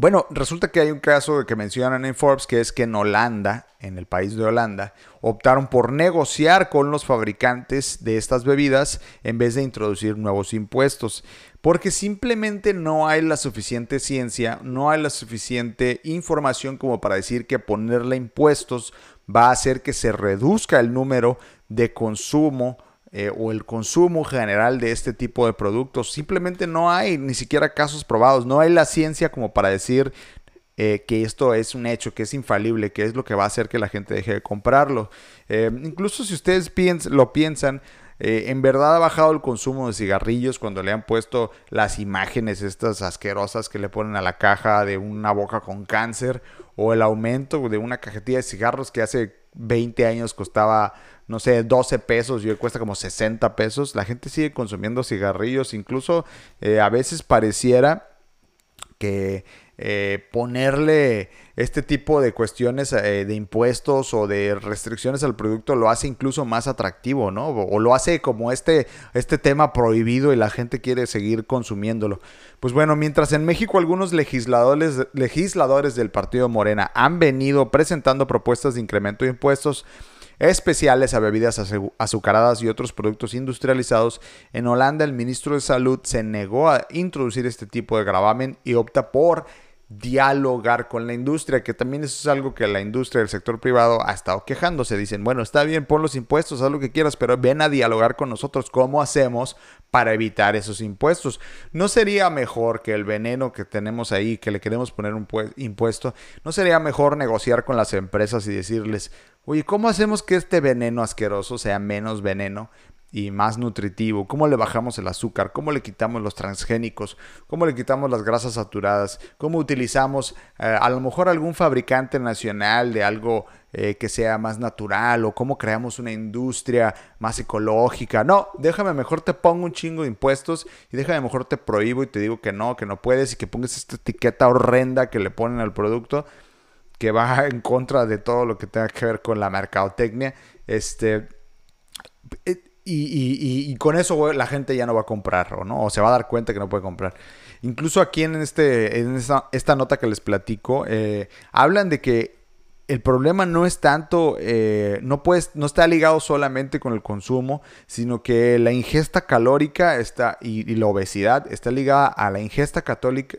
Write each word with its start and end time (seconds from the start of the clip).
bueno, 0.01 0.25
resulta 0.31 0.69
que 0.69 0.81
hay 0.81 0.91
un 0.91 0.99
caso 0.99 1.45
que 1.45 1.57
mencionan 1.57 2.07
en 2.07 2.15
Forbes, 2.15 2.47
que 2.47 2.59
es 2.59 2.73
que 2.73 2.85
en 2.85 2.95
Holanda, 2.95 3.67
en 3.81 3.99
el 3.99 4.07
país 4.07 4.35
de 4.35 4.45
Holanda, 4.45 4.95
optaron 5.21 5.69
por 5.69 5.93
negociar 5.93 6.71
con 6.71 6.91
los 6.91 7.05
fabricantes 7.05 8.03
de 8.03 8.17
estas 8.17 8.45
bebidas 8.45 9.03
en 9.25 9.37
vez 9.37 9.57
de 9.57 9.63
introducir 9.63 10.17
nuevos 10.17 10.55
impuestos, 10.55 11.23
porque 11.61 11.91
simplemente 11.91 12.73
no 12.73 13.09
hay 13.09 13.21
la 13.21 13.37
suficiente 13.37 14.01
ciencia, 14.01 14.59
no 14.63 14.89
hay 14.89 15.03
la 15.03 15.11
suficiente 15.11 16.01
información 16.05 16.79
como 16.79 16.99
para 17.03 17.17
decir 17.17 17.47
que 17.47 17.59
ponerle 17.59 18.17
impuestos 18.17 18.95
va 19.29 19.49
a 19.49 19.53
hacer 19.53 19.83
que 19.83 19.93
se 19.93 20.13
reduzca 20.13 20.81
el 20.81 20.95
número 20.95 21.39
de 21.69 21.93
consumo 21.93 22.79
eh, 23.12 23.33
o 23.37 23.50
el 23.50 23.64
consumo 23.64 24.23
general 24.23 24.79
de 24.79 24.93
este 24.93 25.12
tipo 25.12 25.45
de 25.45 25.52
productos. 25.52 26.12
Simplemente 26.12 26.69
no 26.69 26.93
hay 26.93 27.19
ni 27.19 27.35
siquiera 27.35 27.75
casos 27.75 28.05
probados, 28.05 28.47
no 28.47 28.61
hay 28.61 28.71
la 28.71 28.85
ciencia 28.85 29.33
como 29.33 29.52
para 29.52 29.69
decir 29.69 30.12
eh, 30.76 31.05
que 31.09 31.25
esto 31.25 31.52
es 31.55 31.75
un 31.75 31.87
hecho, 31.87 32.14
que 32.14 32.23
es 32.23 32.35
infalible, 32.35 32.93
que 32.93 33.02
es 33.02 33.17
lo 33.17 33.25
que 33.25 33.35
va 33.35 33.43
a 33.43 33.47
hacer 33.49 33.69
que 33.69 33.81
la 33.81 33.88
gente 33.88 34.14
deje 34.14 34.35
de 34.35 34.43
comprarlo. 34.43 35.11
Eh, 35.49 35.73
incluso 35.83 36.23
si 36.23 36.35
ustedes 36.35 36.71
lo 37.07 37.33
piensan, 37.33 37.83
en 38.23 38.61
verdad 38.61 38.97
ha 38.97 38.99
bajado 38.99 39.33
el 39.33 39.40
consumo 39.40 39.87
de 39.87 39.95
cigarrillos 39.95 40.59
cuando 40.59 40.83
le 40.83 40.93
han 40.93 41.07
puesto 41.07 41.52
las 41.71 41.99
imágenes 41.99 42.61
estas 42.61 43.00
asquerosas 43.00 43.71
que 43.71 43.79
le 43.79 43.88
ponen 43.88 44.14
a 44.14 44.21
la 44.21 44.37
caja 44.37 44.85
de 44.85 44.99
una 44.99 45.33
boca 45.33 45.62
con 45.62 45.87
cáncer 45.87 46.43
o 46.76 46.93
el 46.93 47.00
aumento 47.00 47.67
de 47.71 47.79
una 47.79 47.97
cajetilla 47.97 48.38
de 48.38 48.43
cigarros 48.43 48.90
que 48.90 49.00
hace 49.00 49.40
20 49.55 50.07
años 50.07 50.35
costaba 50.35 50.93
no 51.31 51.39
sé, 51.39 51.63
12 51.63 52.01
pesos 52.01 52.45
y 52.45 52.51
hoy 52.51 52.57
cuesta 52.57 52.81
como 52.81 52.97
60 52.97 53.55
pesos. 53.55 53.95
La 53.95 54.05
gente 54.05 54.29
sigue 54.29 54.53
consumiendo 54.53 55.05
cigarrillos, 55.05 55.75
incluso 55.75 56.25
eh, 56.61 56.81
a 56.81 56.89
veces 56.89 57.23
pareciera 57.23 58.09
que 58.99 59.45
eh, 59.78 60.26
ponerle 60.33 61.31
este 61.54 61.83
tipo 61.83 62.21
de 62.21 62.35
cuestiones 62.35 62.93
eh, 62.93 63.25
de 63.25 63.35
impuestos 63.35 64.13
o 64.13 64.26
de 64.26 64.57
restricciones 64.57 65.23
al 65.23 65.37
producto 65.37 65.76
lo 65.76 65.89
hace 65.89 66.09
incluso 66.09 66.45
más 66.45 66.67
atractivo, 66.67 67.31
¿no? 67.31 67.49
O, 67.49 67.78
lo 67.78 67.95
hace 67.95 68.21
como 68.21 68.50
este, 68.50 68.89
este 69.15 69.39
tema 69.39 69.73
prohibido 69.73 70.33
y 70.33 70.37
la 70.37 70.50
gente 70.50 70.81
quiere 70.81 71.07
seguir 71.07 71.47
consumiéndolo. 71.47 72.19
Pues 72.59 72.75
bueno, 72.75 72.97
mientras 72.97 73.33
en 73.33 73.45
México 73.45 73.78
algunos 73.78 74.13
legisladores, 74.13 75.07
legisladores 75.13 75.95
del 75.95 76.11
Partido 76.11 76.49
Morena 76.49 76.91
han 76.95 77.21
venido 77.21 77.71
presentando 77.71 78.26
propuestas 78.26 78.75
de 78.75 78.81
incremento 78.81 79.25
de 79.25 79.31
impuestos, 79.31 79.87
especiales 80.41 81.15
a 81.15 81.21
bebidas 81.21 81.61
azucaradas 81.99 82.63
y 82.63 82.69
otros 82.69 82.93
productos 82.93 83.35
industrializados, 83.35 84.21
en 84.53 84.67
Holanda 84.67 85.05
el 85.05 85.13
ministro 85.13 85.55
de 85.55 85.61
Salud 85.61 86.00
se 86.03 86.23
negó 86.23 86.71
a 86.71 86.87
introducir 86.91 87.47
este 87.47 87.67
tipo 87.67 87.99
de 87.99 88.05
gravamen 88.05 88.59
y 88.65 88.75
opta 88.75 89.13
por 89.13 89.47
dialogar 89.91 90.87
con 90.87 91.09
la 91.09 91.15
industria, 91.15 91.65
que 91.65 91.75
también 91.75 92.05
eso 92.05 92.17
es 92.21 92.26
algo 92.33 92.55
que 92.55 92.69
la 92.69 92.81
industria 92.81 93.19
del 93.19 93.29
sector 93.29 93.59
privado 93.59 94.07
ha 94.07 94.13
estado 94.13 94.45
quejándose. 94.45 94.97
Dicen, 94.97 95.25
bueno, 95.25 95.43
está 95.43 95.65
bien, 95.65 95.85
pon 95.85 96.00
los 96.00 96.15
impuestos, 96.15 96.63
haz 96.63 96.71
lo 96.71 96.79
que 96.79 96.93
quieras, 96.93 97.17
pero 97.17 97.37
ven 97.37 97.61
a 97.61 97.69
dialogar 97.69 98.15
con 98.15 98.31
nosotros. 98.31 98.71
¿Cómo 98.71 99.03
hacemos 99.03 99.57
para 99.91 100.15
evitar 100.15 100.55
esos 100.55 100.81
impuestos? 100.81 101.41
¿No 101.73 101.89
sería 101.89 102.31
mejor 102.31 102.83
que 102.83 102.95
el 102.95 103.05
veneno 103.05 103.53
que 103.53 103.65
tenemos 103.65 104.13
ahí, 104.13 104.39
que 104.39 104.53
le 104.53 104.61
queremos 104.61 104.93
poner 104.93 105.15
un 105.15 105.26
impuesto, 105.57 106.15
no 106.45 106.53
sería 106.53 106.79
mejor 106.79 107.17
negociar 107.17 107.65
con 107.65 107.76
las 107.76 107.93
empresas 107.93 108.47
y 108.47 108.55
decirles, 108.55 109.11
oye, 109.45 109.65
¿cómo 109.65 109.89
hacemos 109.89 110.23
que 110.23 110.37
este 110.37 110.61
veneno 110.61 111.03
asqueroso 111.03 111.59
sea 111.59 111.81
menos 111.81 112.23
veneno? 112.23 112.71
Y 113.13 113.31
más 113.31 113.59
nutritivo, 113.59 114.29
cómo 114.29 114.47
le 114.47 114.57
bajamos 114.57 114.99
el 114.99 115.09
azúcar, 115.09 115.53
cómo 115.53 115.73
le 115.73 115.83
quitamos 115.83 116.23
los 116.23 116.35
transgénicos, 116.35 117.17
cómo 117.47 117.67
le 117.67 117.75
quitamos 117.75 118.11
las 118.11 118.23
grasas 118.23 118.55
saturadas, 118.55 119.21
cómo 119.37 119.59
utilizamos 119.59 120.37
eh, 120.59 120.79
a 120.81 120.89
lo 120.91 121.01
mejor 121.01 121.29
algún 121.29 121.55
fabricante 121.55 122.21
nacional 122.21 122.93
de 122.93 123.03
algo 123.03 123.47
eh, 123.73 123.97
que 123.97 124.09
sea 124.09 124.39
más 124.39 124.59
natural 124.59 125.25
o 125.25 125.35
cómo 125.35 125.59
creamos 125.59 125.99
una 125.99 126.13
industria 126.13 126.95
más 127.19 127.39
ecológica. 127.39 128.23
No, 128.23 128.49
déjame 128.59 128.95
mejor 128.95 129.21
te 129.21 129.35
pongo 129.35 129.65
un 129.65 129.73
chingo 129.73 130.03
de 130.03 130.09
impuestos 130.09 130.67
y 130.93 130.97
déjame 130.97 131.21
mejor 131.21 131.45
te 131.45 131.57
prohíbo 131.57 132.03
y 132.03 132.07
te 132.07 132.21
digo 132.21 132.41
que 132.41 132.53
no, 132.53 132.77
que 132.77 132.87
no 132.87 133.03
puedes 133.03 133.33
y 133.33 133.37
que 133.37 133.47
pongas 133.47 133.77
esta 133.77 133.97
etiqueta 133.97 134.49
horrenda 134.49 135.11
que 135.11 135.19
le 135.19 135.31
ponen 135.31 135.61
al 135.61 135.73
producto 135.73 136.27
que 136.99 137.11
va 137.11 137.47
en 137.51 137.61
contra 137.61 138.07
de 138.07 138.19
todo 138.19 138.45
lo 138.45 138.59
que 138.59 138.69
tenga 138.69 138.89
que 138.89 139.07
ver 139.07 139.23
con 139.23 139.41
la 139.41 139.51
mercadotecnia. 139.51 140.35
Este, 140.67 141.29
eh, 142.91 143.71
y, 143.71 143.76
con 143.76 143.97
eso 143.97 144.33
la 144.33 144.47
gente 144.47 144.76
ya 144.76 144.87
no 144.87 144.95
va 144.95 145.03
a 145.03 145.07
comprar, 145.07 145.55
¿o 145.55 145.65
¿no? 145.65 145.85
O 145.85 145.91
se 145.91 146.00
va 146.00 146.09
a 146.09 146.13
dar 146.13 146.29
cuenta 146.29 146.53
que 146.53 146.59
no 146.59 146.69
puede 146.69 146.83
comprar. 146.83 147.15
Incluso 147.63 148.00
aquí 148.00 148.25
en, 148.25 148.37
este, 148.37 149.00
en 149.00 149.17
esta, 149.17 149.76
nota 149.76 149.99
que 149.99 150.07
les 150.07 150.21
platico, 150.21 150.85
eh, 150.87 151.29
hablan 151.53 151.89
de 151.89 152.00
que 152.00 152.41
el 152.89 153.00
problema 153.00 153.47
no 153.47 153.67
es 153.67 153.79
tanto, 153.79 154.37
eh, 154.41 154.99
no, 155.03 155.23
puedes, 155.23 155.53
no 155.55 155.67
está 155.67 155.87
ligado 155.87 156.19
solamente 156.19 156.81
con 156.81 156.93
el 156.93 157.03
consumo, 157.03 157.63
sino 157.87 158.23
que 158.23 158.59
la 158.59 158.73
ingesta 158.73 159.26
calórica 159.26 159.97
está, 159.99 160.39
y, 160.41 160.71
y 160.71 160.75
la 160.75 160.87
obesidad 160.87 161.50
está 161.53 161.71
ligada 161.71 162.09
a 162.09 162.31
la 162.31 162.41
ingesta 162.41 162.83
católica, 162.83 163.39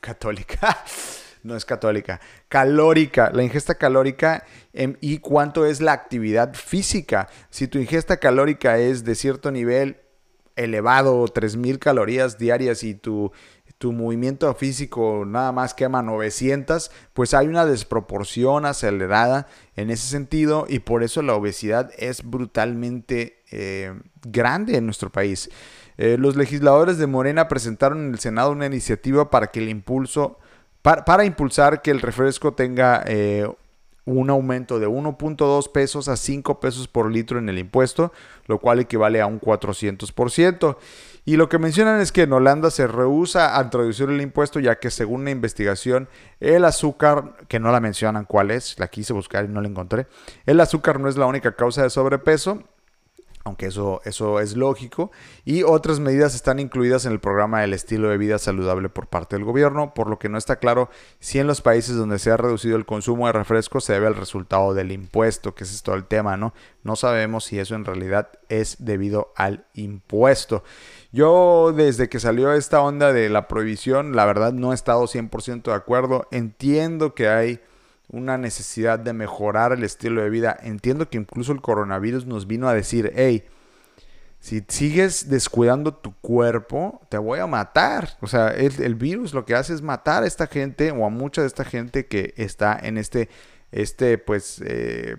católica 0.00 0.84
no 1.42 1.56
es 1.56 1.64
católica, 1.64 2.20
calórica, 2.48 3.30
la 3.32 3.42
ingesta 3.42 3.76
calórica 3.76 4.44
em, 4.72 4.96
y 5.00 5.18
cuánto 5.18 5.66
es 5.66 5.80
la 5.80 5.92
actividad 5.92 6.54
física. 6.54 7.28
Si 7.50 7.68
tu 7.68 7.78
ingesta 7.78 8.18
calórica 8.18 8.78
es 8.78 9.04
de 9.04 9.14
cierto 9.14 9.50
nivel 9.50 9.98
elevado, 10.56 11.26
3000 11.26 11.78
calorías 11.78 12.36
diarias 12.36 12.82
y 12.82 12.94
tu, 12.94 13.30
tu 13.78 13.92
movimiento 13.92 14.52
físico 14.54 15.24
nada 15.24 15.52
más 15.52 15.72
quema 15.72 16.02
900, 16.02 16.90
pues 17.14 17.32
hay 17.32 17.46
una 17.46 17.64
desproporción 17.64 18.66
acelerada 18.66 19.46
en 19.76 19.90
ese 19.90 20.08
sentido 20.08 20.66
y 20.68 20.80
por 20.80 21.04
eso 21.04 21.22
la 21.22 21.34
obesidad 21.34 21.90
es 21.96 22.24
brutalmente 22.24 23.42
eh, 23.52 23.94
grande 24.22 24.76
en 24.76 24.84
nuestro 24.84 25.10
país. 25.10 25.48
Eh, 25.96 26.16
los 26.18 26.36
legisladores 26.36 26.98
de 26.98 27.06
Morena 27.06 27.48
presentaron 27.48 28.06
en 28.06 28.12
el 28.12 28.18
Senado 28.18 28.50
una 28.50 28.66
iniciativa 28.66 29.30
para 29.30 29.48
que 29.48 29.60
el 29.60 29.68
impulso 29.68 30.38
para, 30.82 31.24
impulsar 31.24 31.82
que 31.82 31.90
el 31.90 32.00
refresco 32.00 32.52
tenga 32.52 33.02
eh, 33.06 33.46
un 34.04 34.30
aumento 34.30 34.78
de 34.78 34.88
1.2 34.88 35.70
pesos 35.70 36.08
a 36.08 36.16
5 36.16 36.60
pesos 36.60 36.88
por 36.88 37.10
litro 37.10 37.38
en 37.38 37.48
el 37.48 37.58
impuesto, 37.58 38.12
lo 38.46 38.58
cual 38.58 38.80
equivale 38.80 39.20
a 39.20 39.26
un 39.26 39.40
400%. 39.40 40.76
Y 41.26 41.36
lo 41.36 41.50
que 41.50 41.58
mencionan 41.58 42.00
es 42.00 42.10
que 42.10 42.22
en 42.22 42.32
Holanda 42.32 42.70
se 42.70 42.86
rehúsa 42.86 43.58
a 43.58 43.62
introducir 43.62 44.08
el 44.08 44.22
impuesto 44.22 44.60
ya 44.60 44.78
que 44.78 44.90
según 44.90 45.24
la 45.24 45.30
investigación 45.30 46.08
el 46.40 46.64
azúcar, 46.64 47.34
que 47.48 47.60
no 47.60 47.70
la 47.70 47.80
mencionan 47.80 48.24
cuál 48.24 48.50
es, 48.50 48.78
la 48.78 48.88
quise 48.88 49.12
buscar 49.12 49.44
y 49.44 49.48
no 49.48 49.60
la 49.60 49.68
encontré, 49.68 50.06
el 50.46 50.58
azúcar 50.60 50.98
no 51.00 51.08
es 51.08 51.18
la 51.18 51.26
única 51.26 51.54
causa 51.54 51.82
de 51.82 51.90
sobrepeso 51.90 52.62
aunque 53.48 53.66
eso, 53.66 54.00
eso 54.04 54.40
es 54.40 54.56
lógico, 54.56 55.10
y 55.44 55.62
otras 55.62 56.00
medidas 56.00 56.34
están 56.34 56.58
incluidas 56.58 57.04
en 57.04 57.12
el 57.12 57.20
programa 57.20 57.60
del 57.60 57.74
estilo 57.74 58.08
de 58.08 58.18
vida 58.18 58.38
saludable 58.38 58.88
por 58.88 59.08
parte 59.08 59.36
del 59.36 59.44
gobierno, 59.44 59.94
por 59.94 60.08
lo 60.08 60.18
que 60.18 60.28
no 60.28 60.38
está 60.38 60.56
claro 60.56 60.88
si 61.18 61.38
en 61.38 61.46
los 61.46 61.60
países 61.60 61.96
donde 61.96 62.18
se 62.18 62.30
ha 62.30 62.36
reducido 62.36 62.76
el 62.76 62.86
consumo 62.86 63.26
de 63.26 63.32
refrescos 63.32 63.84
se 63.84 63.94
debe 63.94 64.06
al 64.06 64.14
resultado 64.14 64.74
del 64.74 64.92
impuesto, 64.92 65.54
que 65.54 65.64
es 65.64 65.82
todo 65.82 65.96
el 65.96 66.04
tema, 66.04 66.36
¿no? 66.36 66.54
No 66.84 66.96
sabemos 66.96 67.44
si 67.44 67.58
eso 67.58 67.74
en 67.74 67.84
realidad 67.84 68.30
es 68.48 68.76
debido 68.78 69.32
al 69.36 69.64
impuesto. 69.74 70.62
Yo 71.10 71.72
desde 71.74 72.08
que 72.08 72.20
salió 72.20 72.52
esta 72.52 72.80
onda 72.80 73.12
de 73.12 73.28
la 73.28 73.48
prohibición, 73.48 74.14
la 74.14 74.26
verdad 74.26 74.52
no 74.52 74.72
he 74.72 74.74
estado 74.74 75.06
100% 75.06 75.62
de 75.64 75.74
acuerdo, 75.74 76.28
entiendo 76.30 77.14
que 77.14 77.28
hay 77.28 77.60
una 78.08 78.38
necesidad 78.38 78.98
de 78.98 79.12
mejorar 79.12 79.72
el 79.72 79.84
estilo 79.84 80.22
de 80.22 80.30
vida. 80.30 80.56
Entiendo 80.62 81.08
que 81.08 81.18
incluso 81.18 81.52
el 81.52 81.60
coronavirus 81.60 82.26
nos 82.26 82.46
vino 82.46 82.68
a 82.68 82.74
decir, 82.74 83.12
hey, 83.14 83.44
si 84.40 84.64
sigues 84.68 85.28
descuidando 85.28 85.94
tu 85.94 86.14
cuerpo, 86.20 87.02
te 87.08 87.18
voy 87.18 87.40
a 87.40 87.46
matar. 87.46 88.16
O 88.20 88.26
sea, 88.26 88.48
el, 88.48 88.94
virus 88.94 89.34
lo 89.34 89.44
que 89.44 89.54
hace 89.54 89.74
es 89.74 89.82
matar 89.82 90.22
a 90.22 90.26
esta 90.26 90.46
gente 90.46 90.90
o 90.90 91.04
a 91.04 91.10
mucha 91.10 91.42
de 91.42 91.48
esta 91.48 91.64
gente 91.64 92.06
que 92.06 92.34
está 92.36 92.78
en 92.80 92.98
este, 92.98 93.28
este, 93.72 94.16
pues, 94.16 94.62
eh, 94.64 95.16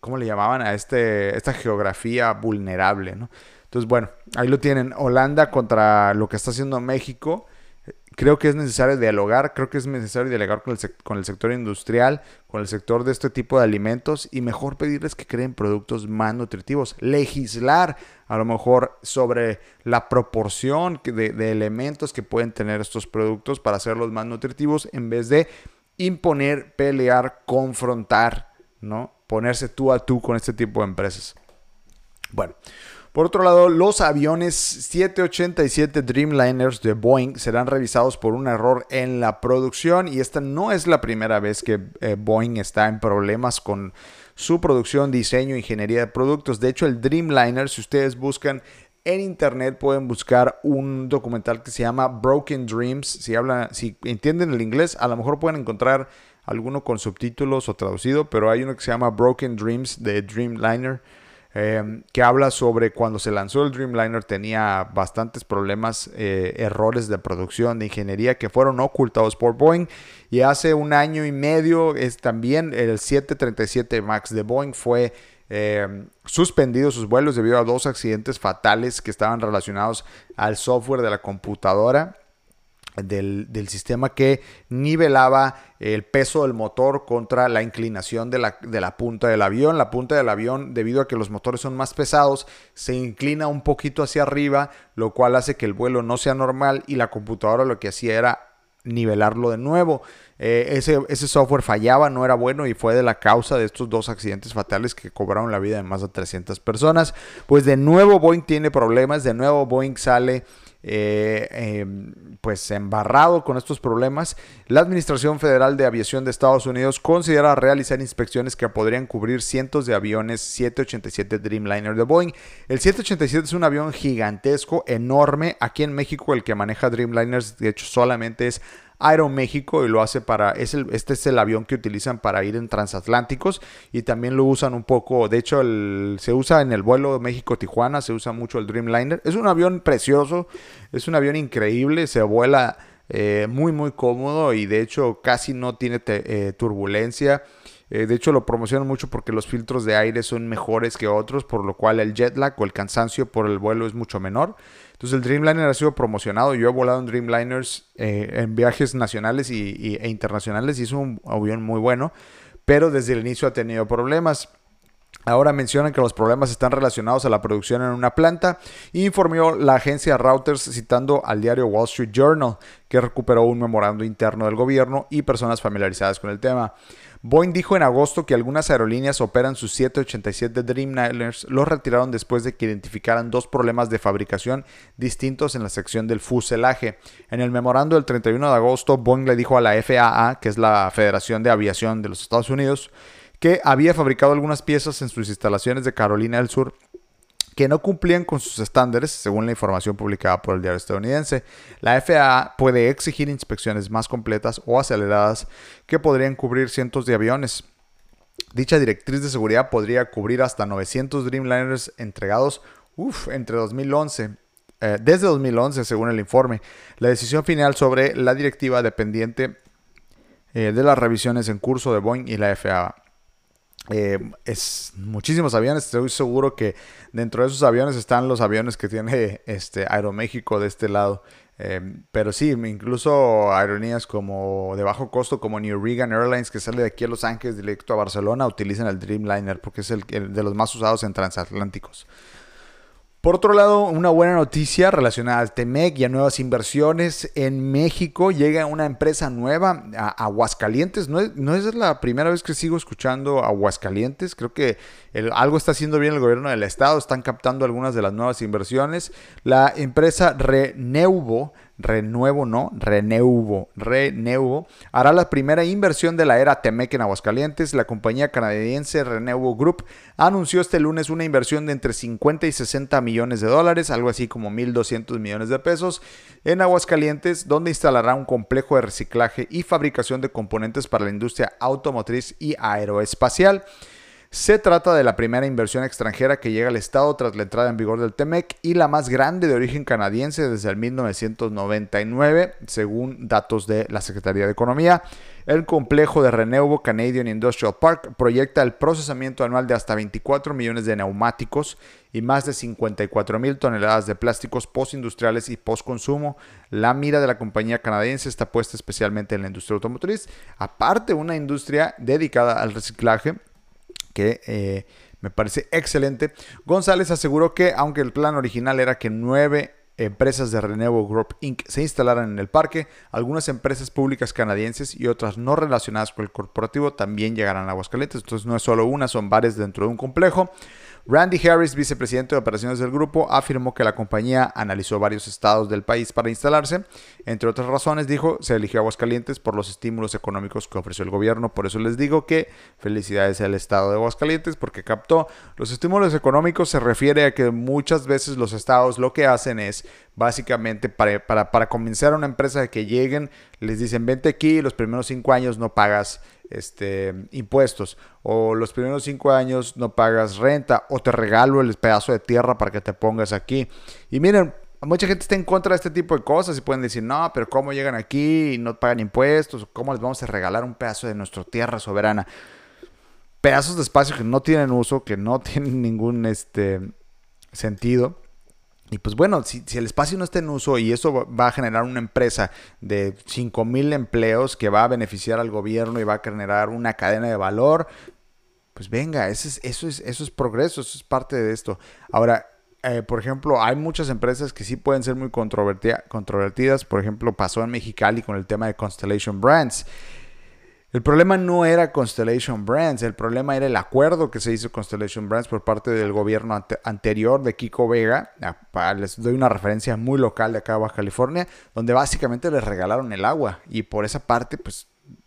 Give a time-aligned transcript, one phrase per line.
[0.00, 3.30] ¿cómo le llamaban a este, esta geografía vulnerable, ¿no?
[3.64, 4.94] Entonces, bueno, ahí lo tienen.
[4.96, 7.46] Holanda contra lo que está haciendo México.
[8.16, 10.72] Creo que es necesario dialogar, creo que es necesario dialogar con
[11.16, 15.26] el, sector industrial, con el sector de este tipo de alimentos y mejor pedirles que
[15.26, 16.94] creen productos más nutritivos.
[17.00, 17.96] Legislar
[18.28, 23.78] a lo mejor sobre la proporción de, de elementos que pueden tener estos productos para
[23.78, 25.48] hacerlos más nutritivos en vez de
[25.96, 29.12] imponer, pelear, confrontar, ¿no?
[29.26, 31.34] Ponerse tú a tú con este tipo de empresas.
[32.30, 32.54] Bueno,
[33.14, 39.20] por otro lado, los aviones 787 Dreamliners de Boeing serán revisados por un error en
[39.20, 43.60] la producción y esta no es la primera vez que eh, Boeing está en problemas
[43.60, 43.92] con
[44.34, 46.58] su producción, diseño, ingeniería de productos.
[46.58, 48.64] De hecho, el Dreamliner, si ustedes buscan
[49.04, 53.06] en internet pueden buscar un documental que se llama Broken Dreams.
[53.06, 56.08] Si hablan, si entienden el inglés, a lo mejor pueden encontrar
[56.42, 61.00] alguno con subtítulos o traducido, pero hay uno que se llama Broken Dreams de Dreamliner
[61.56, 67.16] Em, que habla sobre cuando se lanzó el Dreamliner tenía bastantes problemas, eh, errores de
[67.18, 69.86] producción, de ingeniería que fueron ocultados por Boeing.
[70.30, 75.12] Y hace un año y medio es también el 737 MAX de Boeing fue
[75.48, 80.04] em, suspendido sus vuelos debido a dos accidentes fatales que estaban relacionados
[80.36, 82.16] al software de la computadora
[82.96, 88.96] del, sistema que nivelaba el peso del motor contra la inclinación de la, de la,
[88.96, 89.78] punta del avión.
[89.78, 93.62] La punta del avión, debido a que los motores son más pesados, se inclina un
[93.62, 97.64] poquito hacia arriba, lo cual hace que el vuelo no sea normal y la computadora
[97.64, 98.54] lo que hacía era
[98.84, 100.02] nivelarlo de nuevo.
[100.38, 103.88] Eh, ese, ese, software fallaba, no era bueno y fue de la causa de estos
[103.88, 107.14] dos accidentes fatales que cobraron la vida de más de 300 personas.
[107.46, 110.44] Pues de nuevo Boeing tiene problemas, de nuevo Boeing sale
[110.86, 117.00] eh, em, pues embarrado con estos problemas, la Administración Federal de Aviación de Estados Unidos
[117.00, 122.32] considera realizar inspecciones que podrían cubrir cientos de aviones 787 Dreamliner de Boeing.
[122.68, 125.56] El 787 es un avión gigantesco, enorme.
[125.58, 128.60] Aquí en México el que maneja Dreamliners, de hecho, solamente es
[128.98, 132.56] Aeroméxico y lo hace para, es el, este es el avión que utilizan para ir
[132.56, 133.60] en transatlánticos
[133.92, 135.62] y también lo usan un poco, de hecho
[136.18, 139.20] se usa en el vuelo México-Tijuana, se usa mucho el Dreamliner.
[139.24, 140.46] Es un avión precioso,
[140.92, 142.78] es un avión increíble, se vuela
[143.08, 147.42] eh, muy muy cómodo y de hecho casi no tiene eh, turbulencia.
[147.90, 151.44] Eh, de hecho, lo promocionan mucho porque los filtros de aire son mejores que otros,
[151.44, 154.56] por lo cual el jet lag o el cansancio por el vuelo es mucho menor.
[155.04, 156.54] Entonces, el Dreamliner ha sido promocionado.
[156.54, 161.20] Yo he volado en Dreamliners eh, en viajes nacionales y, e internacionales y es un
[161.26, 162.10] avión muy bueno,
[162.64, 164.48] pero desde el inicio ha tenido problemas.
[165.26, 168.58] Ahora mencionan que los problemas están relacionados a la producción en una planta.
[168.94, 172.56] Informó la agencia Reuters citando al diario Wall Street Journal,
[172.88, 176.72] que recuperó un memorando interno del gobierno y personas familiarizadas con el tema.
[177.26, 182.54] Boeing dijo en agosto que algunas aerolíneas operan sus 787 Dreamliners, los retiraron después de
[182.54, 184.66] que identificaran dos problemas de fabricación
[184.98, 186.98] distintos en la sección del fuselaje.
[187.30, 190.58] En el memorando del 31 de agosto, Boeing le dijo a la FAA, que es
[190.58, 192.90] la Federación de Aviación de los Estados Unidos,
[193.40, 196.74] que había fabricado algunas piezas en sus instalaciones de Carolina del Sur
[197.54, 201.44] que no cumplían con sus estándares, según la información publicada por el diario estadounidense.
[201.80, 205.46] La FAA puede exigir inspecciones más completas o aceleradas
[205.86, 207.64] que podrían cubrir cientos de aviones.
[208.52, 212.60] Dicha directriz de seguridad podría cubrir hasta 900 Dreamliners entregados
[213.30, 214.36] entre 2011
[214.80, 216.60] eh, desde 2011, según el informe.
[216.98, 219.56] La decisión final sobre la directiva dependiente
[220.52, 223.03] eh, de las revisiones en curso de Boeing y la FAA.
[223.90, 225.84] Eh, es muchísimos aviones.
[225.84, 226.74] Estoy seguro que
[227.12, 231.22] dentro de esos aviones están los aviones que tiene este Aeroméxico de este lado.
[231.58, 236.82] Eh, pero sí, incluso aerolíneas como de bajo costo, como New Regan Airlines, que sale
[236.82, 240.42] de aquí a Los Ángeles directo a Barcelona, utilizan el Dreamliner porque es el, de
[240.42, 242.08] los más usados en transatlánticos.
[243.24, 248.30] Por otro lado, una buena noticia relacionada al TEMEC y a nuevas inversiones en México.
[248.30, 251.08] Llega una empresa nueva a Aguascalientes.
[251.08, 254.34] No es, no es la primera vez que sigo escuchando Aguascalientes.
[254.34, 254.76] Creo que
[255.32, 256.98] algo está haciendo bien el gobierno del estado.
[256.98, 259.10] Están captando algunas de las nuevas inversiones.
[259.42, 266.94] La empresa Reneuvo Renuevo, no, Reneuvo, Reneuvo, hará la primera inversión de la era Temec
[266.94, 267.74] en Aguascalientes.
[267.74, 269.84] La compañía canadiense Reneuvo Group
[270.16, 274.28] anunció este lunes una inversión de entre 50 y 60 millones de dólares, algo así
[274.28, 276.00] como 1.200 millones de pesos,
[276.44, 281.54] en Aguascalientes, donde instalará un complejo de reciclaje y fabricación de componentes para la industria
[281.58, 283.64] automotriz y aeroespacial.
[284.34, 287.76] Se trata de la primera inversión extranjera que llega al Estado tras la entrada en
[287.76, 293.68] vigor del TEMEC y la más grande de origen canadiense desde el 1999, según datos
[293.68, 295.04] de la Secretaría de Economía.
[295.46, 300.84] El complejo de Renewo Canadian Industrial Park proyecta el procesamiento anual de hasta 24 millones
[300.84, 301.78] de neumáticos
[302.12, 306.36] y más de 54 mil toneladas de plásticos postindustriales y postconsumo.
[306.70, 311.36] La mira de la compañía canadiense está puesta especialmente en la industria automotriz, aparte una
[311.36, 313.34] industria dedicada al reciclaje
[314.14, 314.86] que eh,
[315.20, 316.32] me parece excelente.
[316.64, 321.62] González aseguró que, aunque el plan original era que nueve empresas de Renewo Group Inc.
[321.68, 326.32] se instalaran en el parque, algunas empresas públicas canadienses y otras no relacionadas con el
[326.32, 328.22] corporativo también llegarán a Aguascalientes.
[328.22, 330.50] Entonces no es solo una, son varias dentro de un complejo.
[331.06, 335.82] Randy Harris, vicepresidente de operaciones del grupo, afirmó que la compañía analizó varios estados del
[335.82, 336.84] país para instalarse.
[337.26, 341.52] Entre otras razones, dijo, se eligió Aguascalientes por los estímulos económicos que ofreció el gobierno.
[341.52, 346.70] Por eso les digo que felicidades al estado de Aguascalientes porque captó los estímulos económicos.
[346.70, 351.50] Se refiere a que muchas veces los estados lo que hacen es básicamente para, para,
[351.50, 355.32] para convencer a una empresa de que lleguen, les dicen vente aquí, los primeros cinco
[355.32, 361.10] años no pagas este, impuestos o los primeros cinco años no pagas renta o te
[361.10, 363.68] regalo el pedazo de tierra para que te pongas aquí.
[364.10, 367.02] Y miren, mucha gente está en contra de este tipo de cosas y pueden decir,
[367.02, 369.66] no, pero ¿cómo llegan aquí y no pagan impuestos?
[369.72, 372.26] ¿Cómo les vamos a regalar un pedazo de nuestra tierra soberana?
[373.40, 376.80] Pedazos de espacio que no tienen uso, que no tienen ningún este,
[377.52, 378.23] sentido
[378.90, 381.82] y pues bueno, si, el espacio no está en uso y eso va a generar
[381.84, 386.20] una empresa de 5 mil empleos que va a beneficiar al gobierno y va a
[386.22, 387.88] generar una cadena de valor,
[388.74, 391.78] pues venga, eso es, eso es, eso es progreso, eso es parte de esto.
[392.12, 392.46] Ahora,
[392.82, 396.84] eh, por ejemplo, hay muchas empresas que sí pueden ser muy controvertidas.
[396.84, 399.86] Por ejemplo, pasó en Mexicali con el tema de Constellation Brands.
[400.94, 405.28] El problema no era Constellation Brands, el problema era el acuerdo que se hizo Constellation
[405.28, 408.30] Brands por parte del gobierno anterior de Kiko Vega.
[408.72, 412.62] Ah, les doy una referencia muy local de acá de Baja California, donde básicamente les
[412.62, 413.58] regalaron el agua.
[413.68, 414.86] Y por esa parte, pues,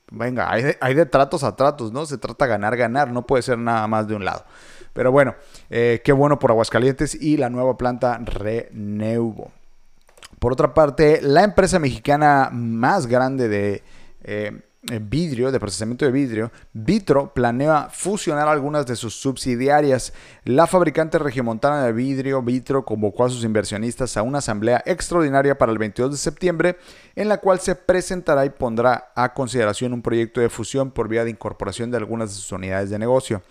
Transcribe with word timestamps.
venga, 0.10 0.49
hay 0.49 0.93
de, 0.93 1.06
tratos 1.06 1.43
a 1.43 1.58
tratos, 1.58 1.91
¿no? 1.91 2.06
Se 2.06 2.17
trata 2.17 2.45
de 2.45 2.51
ganar, 2.51 2.77
ganar, 2.77 3.12
no 3.12 3.27
puede 3.27 3.43
ser 3.43 3.58
nada 3.58 3.86
más 3.88 4.08
de 4.08 4.15
un 4.15 4.23
lado. 4.23 4.45
Pero 4.93 5.12
bueno, 5.12 5.36
eh, 5.69 6.01
qué 6.01 6.13
bueno 6.13 6.39
por 6.39 6.51
Aguascalientes 6.51 7.13
y 7.13 7.36
la 7.36 7.49
nueva 7.49 7.75
planta 7.75 8.17
Reneuvo. 8.19 9.51
Por 10.39 10.53
otra 10.53 10.73
parte, 10.73 11.19
la 11.21 11.43
empresa 11.43 11.77
mexicana 11.77 12.51
más 12.53 13.06
grande 13.06 13.49
de... 13.49 13.84
Eh, 14.23 14.62
vidrio, 15.02 15.52
de 15.52 15.60
procesamiento 15.60 16.06
de 16.06 16.12
vidrio, 16.12 16.52
Vitro 16.73 17.34
planea 17.34 17.89
fusionar 17.91 18.47
algunas 18.47 18.86
de 18.86 18.95
sus 18.95 19.15
subsidiarias. 19.15 20.13
La 20.45 20.67
fabricante 20.67 21.19
regiomontana 21.19 21.84
de 21.84 21.93
vidrio, 21.93 22.41
Vitro, 22.41 22.86
convocó 22.86 23.26
a 23.26 23.30
sus 23.30 23.43
inversionistas 23.43 24.17
a 24.17 24.23
una 24.23 24.39
asamblea 24.39 24.82
extraordinaria 24.86 25.58
para 25.58 25.71
el 25.71 25.78
22 25.78 26.12
de 26.12 26.17
septiembre, 26.17 26.78
en 27.15 27.30
la 27.30 27.38
cual 27.38 27.60
se 27.60 27.76
presentará 27.76 28.45
y 28.45 28.50
pondrá 28.50 29.12
a 29.15 29.34
consideración 29.34 29.93
un 29.93 30.02
proyecto 30.02 30.41
de 30.41 30.50
fusión 30.50 30.91
por 30.91 31.08
vía 31.08 31.23
de 31.23 31.32
incorporación 31.32 31.91
de 31.91 31.97
algunas 31.97 32.30
de 32.30 32.36
sus 32.36 32.52
unidades 32.52 32.89
de 32.89 33.00
negocio. 33.00 33.41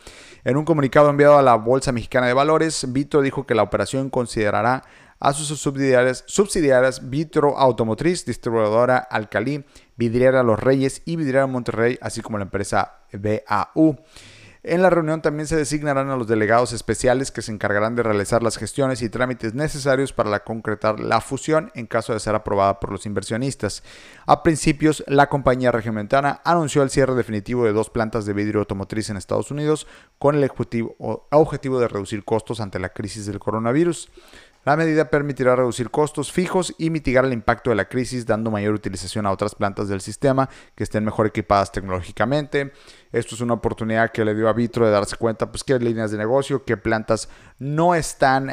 En 0.44 0.56
un 0.56 0.64
comunicado 0.64 1.10
enviado 1.10 1.38
a 1.38 1.42
la 1.42 1.56
Bolsa 1.56 1.92
Mexicana 1.92 2.26
de 2.26 2.32
Valores, 2.32 2.92
Vitro 2.92 3.20
dijo 3.20 3.46
que 3.46 3.54
la 3.54 3.62
operación 3.62 4.10
considerará 4.10 4.84
a 5.18 5.32
sus 5.32 5.46
subsidiarias, 5.58 6.24
subsidiarias 6.26 7.08
Vitro 7.08 7.58
Automotriz, 7.58 8.24
distribuidora 8.24 8.98
Alcalí, 8.98 9.64
Vidriera 9.96 10.42
Los 10.42 10.60
Reyes 10.60 11.02
y 11.04 11.16
Vidriera 11.16 11.46
Monterrey, 11.46 11.98
así 12.00 12.20
como 12.20 12.38
la 12.38 12.44
empresa 12.44 13.00
BAU. 13.12 13.96
En 14.68 14.82
la 14.82 14.90
reunión 14.90 15.22
también 15.22 15.46
se 15.46 15.54
designarán 15.54 16.10
a 16.10 16.16
los 16.16 16.26
delegados 16.26 16.72
especiales 16.72 17.30
que 17.30 17.40
se 17.40 17.52
encargarán 17.52 17.94
de 17.94 18.02
realizar 18.02 18.42
las 18.42 18.56
gestiones 18.56 19.00
y 19.00 19.08
trámites 19.08 19.54
necesarios 19.54 20.12
para 20.12 20.40
concretar 20.42 20.98
la 20.98 21.20
fusión 21.20 21.70
en 21.76 21.86
caso 21.86 22.12
de 22.12 22.18
ser 22.18 22.34
aprobada 22.34 22.80
por 22.80 22.90
los 22.90 23.06
inversionistas. 23.06 23.84
A 24.26 24.42
principios, 24.42 25.04
la 25.06 25.28
compañía 25.28 25.70
regiomontana 25.70 26.40
anunció 26.44 26.82
el 26.82 26.90
cierre 26.90 27.14
definitivo 27.14 27.64
de 27.64 27.72
dos 27.72 27.90
plantas 27.90 28.26
de 28.26 28.32
vidrio 28.32 28.58
automotriz 28.58 29.08
en 29.08 29.16
Estados 29.16 29.52
Unidos 29.52 29.86
con 30.18 30.34
el 30.34 30.50
objetivo 30.50 31.78
de 31.78 31.86
reducir 31.86 32.24
costos 32.24 32.58
ante 32.58 32.80
la 32.80 32.88
crisis 32.88 33.24
del 33.26 33.38
coronavirus. 33.38 34.08
La 34.66 34.76
medida 34.76 35.08
permitirá 35.08 35.54
reducir 35.54 35.92
costos 35.92 36.32
fijos 36.32 36.74
y 36.76 36.90
mitigar 36.90 37.24
el 37.24 37.32
impacto 37.32 37.70
de 37.70 37.76
la 37.76 37.88
crisis, 37.88 38.26
dando 38.26 38.50
mayor 38.50 38.74
utilización 38.74 39.24
a 39.24 39.30
otras 39.30 39.54
plantas 39.54 39.86
del 39.86 40.00
sistema 40.00 40.50
que 40.74 40.82
estén 40.82 41.04
mejor 41.04 41.28
equipadas 41.28 41.70
tecnológicamente. 41.70 42.72
Esto 43.12 43.36
es 43.36 43.40
una 43.40 43.54
oportunidad 43.54 44.10
que 44.10 44.24
le 44.24 44.34
dio 44.34 44.48
a 44.48 44.52
Vitro 44.52 44.84
de 44.84 44.90
darse 44.90 45.14
cuenta, 45.14 45.52
pues, 45.52 45.62
qué 45.62 45.78
líneas 45.78 46.10
de 46.10 46.18
negocio, 46.18 46.64
qué 46.64 46.76
plantas 46.76 47.28
no 47.60 47.94
están 47.94 48.50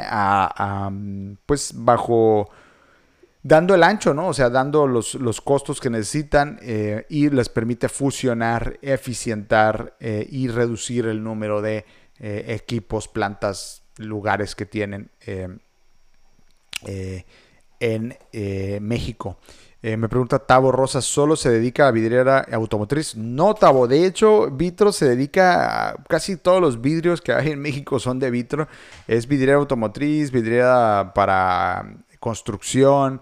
pues, 1.46 1.72
bajo 1.74 2.48
dando 3.42 3.74
el 3.74 3.82
ancho, 3.82 4.14
¿no? 4.14 4.28
O 4.28 4.34
sea, 4.34 4.50
dando 4.50 4.86
los, 4.86 5.40
costos 5.40 5.80
que 5.80 5.90
necesitan 5.90 6.60
eh, 6.62 7.06
y 7.08 7.28
les 7.28 7.48
permite 7.48 7.88
fusionar, 7.88 8.78
eficientar 8.82 9.96
eh, 9.98 10.28
y 10.30 10.46
reducir 10.46 11.06
el 11.06 11.24
número 11.24 11.60
de 11.60 11.84
eh, 12.20 12.44
equipos, 12.50 13.08
plantas, 13.08 13.82
lugares 13.96 14.54
que 14.54 14.64
tienen 14.64 15.10
eh, 16.86 17.24
en 17.80 18.16
eh, 18.32 18.78
México. 18.80 19.38
Eh, 19.82 19.98
me 19.98 20.08
pregunta 20.08 20.38
Tavo 20.38 20.72
Rosa, 20.72 21.02
¿solo 21.02 21.36
se 21.36 21.50
dedica 21.50 21.86
a 21.86 21.90
vidriera 21.90 22.46
automotriz? 22.52 23.16
No, 23.16 23.54
Tavo. 23.54 23.86
De 23.86 24.06
hecho, 24.06 24.50
Vitro 24.50 24.92
se 24.92 25.06
dedica 25.06 25.90
a 25.90 26.04
casi 26.04 26.36
todos 26.36 26.60
los 26.60 26.80
vidrios 26.80 27.20
que 27.20 27.32
hay 27.32 27.50
en 27.50 27.60
México 27.60 27.98
son 27.98 28.18
de 28.18 28.30
Vitro. 28.30 28.66
Es 29.06 29.28
vidriera 29.28 29.58
automotriz, 29.58 30.30
vidriera 30.30 31.12
para 31.14 31.96
construcción, 32.18 33.20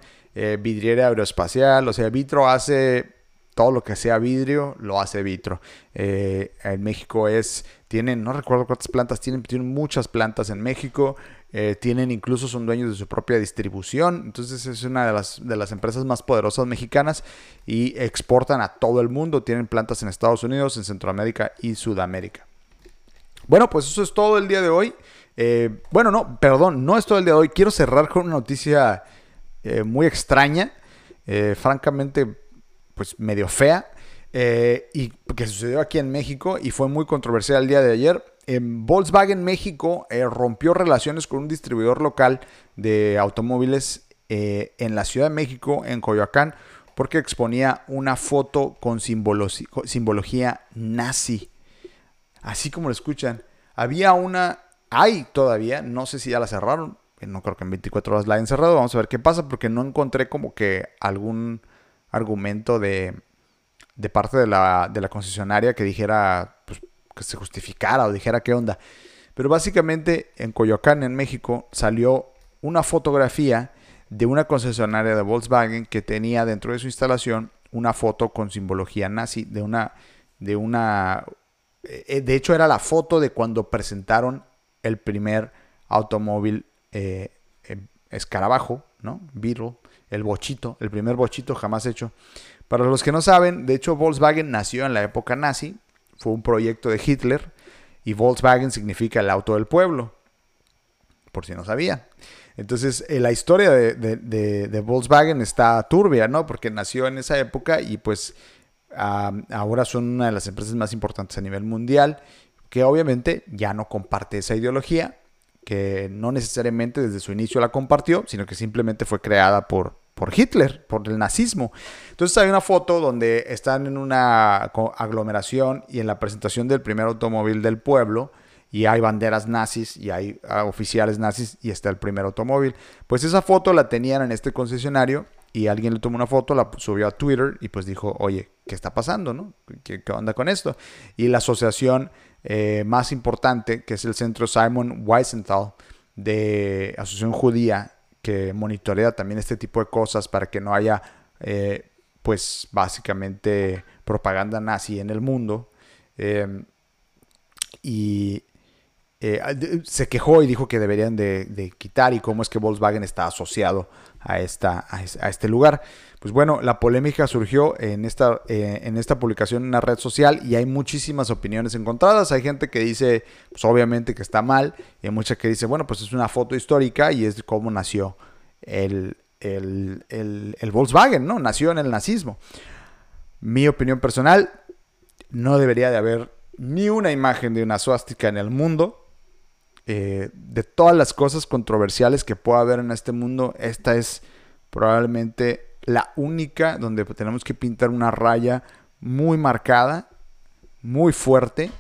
vidriera 0.61 1.09
aeroespacial. 1.09 1.89
O 1.89 1.93
sea, 1.93 2.09
Vitro 2.11 2.49
hace 2.49 3.11
todo 3.57 3.73
lo 3.73 3.83
que 3.83 3.97
sea 3.97 4.19
vidrio, 4.19 4.77
lo 4.79 5.01
hace 5.01 5.25
Vitro. 5.25 5.61
en 5.95 6.83
México 6.83 7.27
es 7.27 7.65
Tienen, 7.89 8.23
no 8.23 8.33
recuerdo 8.33 8.67
cuántas 8.67 8.87
plantas 8.87 9.19
tienen, 9.19 9.43
tienen 9.43 9.75
muchas 9.75 10.07
plantas 10.07 10.49
en 10.49 10.63
México. 10.63 11.17
Eh, 11.55 11.77
tienen 11.79 12.11
incluso 12.11 12.49
son 12.49 12.65
dueños 12.65 12.91
de 12.91 12.97
su 12.97 13.07
propia 13.07 13.39
distribución. 13.39 14.23
Entonces 14.25 14.65
es 14.67 14.83
una 14.85 15.07
de 15.07 15.13
las, 15.13 15.41
de 15.47 15.57
las 15.57 15.73
empresas 15.73 16.05
más 16.05 16.23
poderosas 16.23 16.67
mexicanas 16.67 17.25
y 17.67 17.99
exportan 17.99 18.61
a 18.61 18.69
todo 18.69 19.01
el 19.01 19.09
mundo. 19.09 19.43
Tienen 19.43 19.67
plantas 19.67 20.03
en 20.03 20.09
Estados 20.09 20.43
Unidos, 20.45 20.77
en 20.77 20.85
Centroamérica 20.85 21.53
y 21.61 21.75
Sudamérica. 21.75 22.47
Bueno, 23.47 23.69
pues 23.69 23.87
eso 23.87 24.03
es 24.03 24.15
todo 24.15 24.39
el 24.39 24.49
día 24.49 24.63
de 24.63 24.71
hoy. 24.71 24.95
Eh, 25.37 25.83
bueno, 25.91 26.11
no, 26.11 26.39
perdón, 26.41 26.87
no 26.87 26.97
es 26.97 27.05
todo 27.05 27.19
el 27.19 27.25
día 27.25 27.35
de 27.35 27.41
hoy. 27.41 27.49
Quiero 27.49 27.71
cerrar 27.71 28.09
con 28.09 28.25
una 28.27 28.35
noticia 28.35 29.03
eh, 29.63 29.83
muy 29.83 30.07
extraña, 30.07 30.73
francamente, 31.57 32.27
pues 32.95 33.19
medio 33.19 33.49
fea. 33.49 33.91
Y 34.33 35.11
que 35.37 35.47
sucedió 35.47 35.81
aquí 35.81 35.99
en 35.99 36.11
México 36.11 36.59
y 36.61 36.71
fue 36.71 36.89
muy 36.89 37.05
controversial 37.05 37.63
el 37.63 37.69
día 37.69 37.83
de 37.83 37.93
ayer. 37.93 38.32
En 38.47 38.87
Volkswagen 38.87 39.45
México 39.45 40.07
eh, 40.11 40.25
rompió 40.25 40.75
relaciones 40.75 41.27
con 41.27 41.41
un 41.41 41.49
distribuidor 41.49 42.03
local 42.03 42.41
de 42.77 43.19
automóviles 43.19 44.09
eh, 44.29 44.75
en 44.79 44.95
la 44.95 45.05
Ciudad 45.05 45.29
de 45.29 45.35
México, 45.35 45.85
en 45.85 46.01
Coyoacán, 46.01 46.55
porque 46.97 47.19
exponía 47.19 47.85
una 47.87 48.17
foto 48.17 48.77
con 48.81 48.99
simbología 49.01 50.63
nazi. 50.75 51.51
Así 52.43 52.71
como 52.71 52.89
lo 52.89 52.93
escuchan. 52.93 53.43
Había 53.75 54.13
una, 54.13 54.59
hay 54.91 55.27
todavía, 55.33 55.83
no 55.83 56.07
sé 56.07 56.19
si 56.19 56.31
ya 56.31 56.41
la 56.41 56.47
cerraron, 56.47 56.99
no 57.21 57.43
creo 57.43 57.57
que 57.57 57.65
en 57.65 57.71
24 57.71 58.15
horas 58.15 58.27
la 58.27 58.35
hayan 58.35 58.47
cerrado, 58.47 58.75
vamos 58.75 58.95
a 58.95 58.99
ver 58.99 59.09
qué 59.09 59.19
pasa, 59.19 59.49
porque 59.49 59.69
no 59.69 59.83
encontré 59.83 60.29
como 60.29 60.55
que 60.55 60.89
algún 61.01 61.63
argumento 62.11 62.79
de, 62.79 63.15
de 63.95 64.09
parte 64.09 64.37
de 64.37 64.47
la, 64.47 64.91
de 64.93 65.01
la 65.01 65.09
concesionaria 65.09 65.75
que 65.75 65.85
dijera, 65.85 66.63
pues, 66.67 66.81
que 67.15 67.25
se 67.25 67.37
justificara 67.37 68.07
o 68.07 68.13
dijera 68.13 68.41
qué 68.41 68.55
onda. 68.55 68.79
Pero 69.35 69.49
básicamente 69.49 70.31
en 70.37 70.53
Coyoacán, 70.53 71.03
en 71.03 71.15
México, 71.15 71.69
salió 71.73 72.33
una 72.61 72.83
fotografía 72.83 73.73
de 74.11 74.27
una 74.27 74.45
concesionaria 74.45 75.17
de 75.17 75.23
Volkswagen 75.23 75.87
que 75.87 76.03
tenía 76.03 76.45
dentro 76.45 76.73
de 76.73 76.79
su 76.79 76.87
instalación 76.87 77.51
una 77.71 77.95
foto 77.95 78.29
con 78.29 78.51
simbología 78.51 79.09
nazi, 79.09 79.45
de 79.45 79.63
una, 79.63 79.95
de 80.39 80.57
una, 80.57 81.25
eh, 81.83 82.21
de 82.21 82.35
hecho 82.35 82.55
era 82.55 82.69
la 82.69 82.79
foto 82.79 83.19
de 83.19 83.31
cuando 83.31 83.71
presentaron 83.71 84.45
el 84.83 84.99
primer 84.99 85.53
automóvil 85.89 86.67
eh, 86.93 87.31
em, 87.65 87.87
escarabajo, 88.11 88.85
¿no? 89.01 89.21
Beetle, 89.33 89.77
el 90.11 90.23
bochito, 90.23 90.77
el 90.81 90.91
primer 90.91 91.17
bochito 91.17 91.55
jamás 91.55 91.87
hecho. 91.87 92.13
Para 92.69 92.85
los 92.85 93.03
que 93.03 93.13
no 93.13 93.23
saben, 93.23 93.65
de 93.65 93.75
hecho 93.75 93.97
Volkswagen 93.97 94.51
nació 94.51 94.85
en 94.85 94.93
la 94.93 95.03
época 95.03 95.37
nazi, 95.37 95.79
fue 96.23 96.33
un 96.33 96.43
proyecto 96.43 96.89
de 96.89 97.01
Hitler 97.05 97.51
y 98.05 98.13
Volkswagen 98.13 98.71
significa 98.71 99.19
el 99.21 99.29
auto 99.29 99.55
del 99.55 99.67
pueblo, 99.67 100.15
por 101.33 101.45
si 101.45 101.53
no 101.53 101.65
sabía. 101.65 102.07
Entonces, 102.57 103.05
eh, 103.09 103.19
la 103.19 103.33
historia 103.33 103.71
de, 103.71 104.83
Volkswagen 104.85 105.41
está 105.41 105.83
turbia, 105.89 106.29
¿no? 106.29 106.47
Porque 106.47 106.71
nació 106.71 107.09
en 107.09 107.19
esa 107.19 107.39
época 107.39 107.81
y 107.81 107.97
pues 107.97 108.35
ahora 108.95 109.85
son 109.85 110.05
una 110.05 110.27
de 110.27 110.33
las 110.33 110.47
empresas 110.47 110.75
más 110.75 110.93
importantes 110.93 111.37
a 111.39 111.41
nivel 111.41 111.65
mundial, 111.65 112.23
que 112.69 112.85
obviamente 112.85 113.43
ya 113.51 113.75
no 113.75 113.89
comparte 113.89 114.39
esa 114.39 114.55
ideología, 114.55 115.19
que 115.65 116.09
no 116.09 116.31
necesariamente 116.31 117.01
desde 117.01 117.19
su 117.19 117.33
inicio 117.33 117.61
la 117.61 117.71
compartió, 117.71 118.25
sino 118.29 118.47
que 118.47 118.55
simplemente 118.55 119.07
fue 119.07 119.21
creada 119.21 119.67
por, 119.67 119.99
por 120.15 120.33
Hitler, 120.39 120.87
por 120.87 121.09
el 121.09 121.19
nazismo. 121.19 121.73
Entonces 122.11 122.37
hay 122.39 122.49
una 122.49 122.61
foto 122.61 123.01
donde 123.01 123.45
están 123.49 123.87
en 123.87 123.97
una 123.97 124.57
aglomeración 124.57 125.85
y 125.89 126.01
en 126.01 126.07
la 126.07 126.19
presentación 126.19 126.69
del 126.69 126.83
primer 126.83 127.07
automóvil 127.07 127.63
del 127.63 127.79
pueblo 127.81 128.33
y 128.71 128.87
hay 128.87 129.01
banderas 129.01 129.47
nazis 129.47 129.97
y 129.97 130.11
hay 130.11 130.41
ah, 130.49 130.65
oficiales 130.65 131.19
nazis 131.19 131.59
y 131.61 131.71
está 131.71 131.91
el 131.91 131.99
primer 131.99 132.25
automóvil. 132.25 132.75
Pues 133.07 133.23
esa 133.23 133.43
foto 133.43 133.73
la 133.73 133.89
tenían 133.89 134.23
en 134.23 134.33
este 134.33 134.53
concesionario 134.53 135.27
y 135.53 135.67
alguien 135.67 135.93
le 135.93 136.01
tomó 136.01 136.17
una 136.17 136.27
foto, 136.27 136.55
la 136.55 136.71
subió 136.79 137.07
a 137.07 137.11
Twitter 137.11 137.59
y 137.61 137.69
pues 137.69 137.85
dijo, 137.85 138.17
oye, 138.19 138.51
¿qué 138.67 138.75
está 138.75 138.95
pasando? 138.95 139.35
No? 139.35 139.53
¿Qué, 139.85 140.03
onda 140.13 140.33
con 140.33 140.49
esto? 140.49 140.77
Y 141.17 141.29
la 141.29 141.39
asociación 141.39 142.11
eh, 142.45 142.85
más 142.87 143.13
importante, 143.13 143.85
que 143.85 143.95
es 143.95 144.05
el 144.07 144.15
centro 144.15 144.47
Simon 144.47 145.03
Wiesenthal 145.07 145.75
de 146.17 146.95
Asociación 146.97 147.33
Judía 147.33 147.92
que 148.23 148.53
monitorea 148.53 149.13
también 149.13 149.39
este 149.39 149.57
tipo 149.57 149.81
de 149.81 149.87
cosas 149.87 150.29
para 150.29 150.49
que 150.49 150.61
no 150.61 150.75
haya, 150.75 151.03
eh, 151.41 151.91
pues 152.23 152.69
básicamente, 152.73 153.85
propaganda 154.05 154.61
nazi 154.61 155.01
en 155.01 155.11
el 155.11 155.21
mundo. 155.21 155.71
Em, 156.17 156.65
y 157.83 158.45
eh, 159.25 159.83
se 159.85 160.09
quejó 160.09 160.43
y 160.43 160.49
dijo 160.49 160.67
que 160.67 160.81
deberían 160.81 161.15
de, 161.15 161.73
quitar 161.79 162.13
y 162.13 162.19
cómo 162.19 162.43
es 162.43 162.49
que 162.49 162.59
Volkswagen 162.59 163.05
está 163.05 163.27
asociado 163.27 163.89
a, 164.19 164.41
esta, 164.41 164.85
a, 164.91 165.29
este 165.29 165.49
lugar. 165.49 165.81
Pues 166.19 166.33
bueno, 166.33 166.61
la 166.61 166.81
polémica 166.81 167.29
surgió 167.29 167.81
en 167.81 168.05
esta, 168.05 168.41
eh, 168.49 168.81
en 168.83 168.99
esta 168.99 169.21
publicación 169.21 169.63
en 169.63 169.69
una 169.69 169.81
red 169.81 169.97
social 169.99 170.41
y 170.45 170.57
hay 170.57 170.67
muchísimas 170.67 171.31
opiniones 171.31 171.77
encontradas. 171.77 172.33
Hay 172.33 172.43
gente 172.43 172.69
que 172.69 172.81
dice, 172.81 173.23
pues 173.51 173.65
obviamente 173.65 174.13
que 174.17 174.23
está 174.23 174.43
mal, 174.43 174.75
y 175.01 175.07
hay 175.07 175.13
mucha 175.13 175.37
que 175.37 175.47
dice, 175.47 175.67
bueno, 175.67 175.87
pues 175.87 176.03
es 176.03 176.13
una 176.13 176.27
foto 176.27 176.57
histórica 176.57 177.13
y 177.13 177.25
es 177.25 177.45
cómo 177.45 177.71
nació 177.71 178.17
el, 178.61 179.19
el, 179.39 180.05
el 180.09 180.71
Volkswagen, 180.73 181.25
¿no? 181.25 181.39
Nació 181.39 181.71
en 181.71 181.79
el 181.79 181.93
nazismo. 181.93 182.39
Mi 183.41 183.69
opinión 183.69 184.01
personal, 184.01 184.51
no 185.31 185.59
debería 185.59 185.93
de 185.93 185.97
haber 185.97 186.33
ni 186.59 186.89
una 186.89 187.13
imagen 187.13 187.55
de 187.55 187.63
una 187.63 187.79
suástica 187.79 188.27
en 188.27 188.37
el 188.37 188.51
mundo. 188.51 189.02
Eh, 189.87 190.31
de 190.33 190.63
todas 190.63 190.95
las 190.97 191.13
cosas 191.13 191.47
controversiales 191.47 192.23
que 192.23 192.37
pueda 192.37 192.61
haber 192.61 192.79
en 192.79 192.93
este 192.93 193.13
mundo, 193.13 193.55
esta 193.59 193.97
es 193.97 194.23
probablemente 194.71 195.77
la 195.83 196.13
única 196.17 196.79
donde 196.79 197.05
tenemos 197.05 197.43
que 197.43 197.55
pintar 197.55 197.91
una 197.91 198.11
raya 198.11 198.63
muy 199.01 199.37
marcada, 199.37 200.09
muy 200.83 201.13
fuerte. 201.13 201.71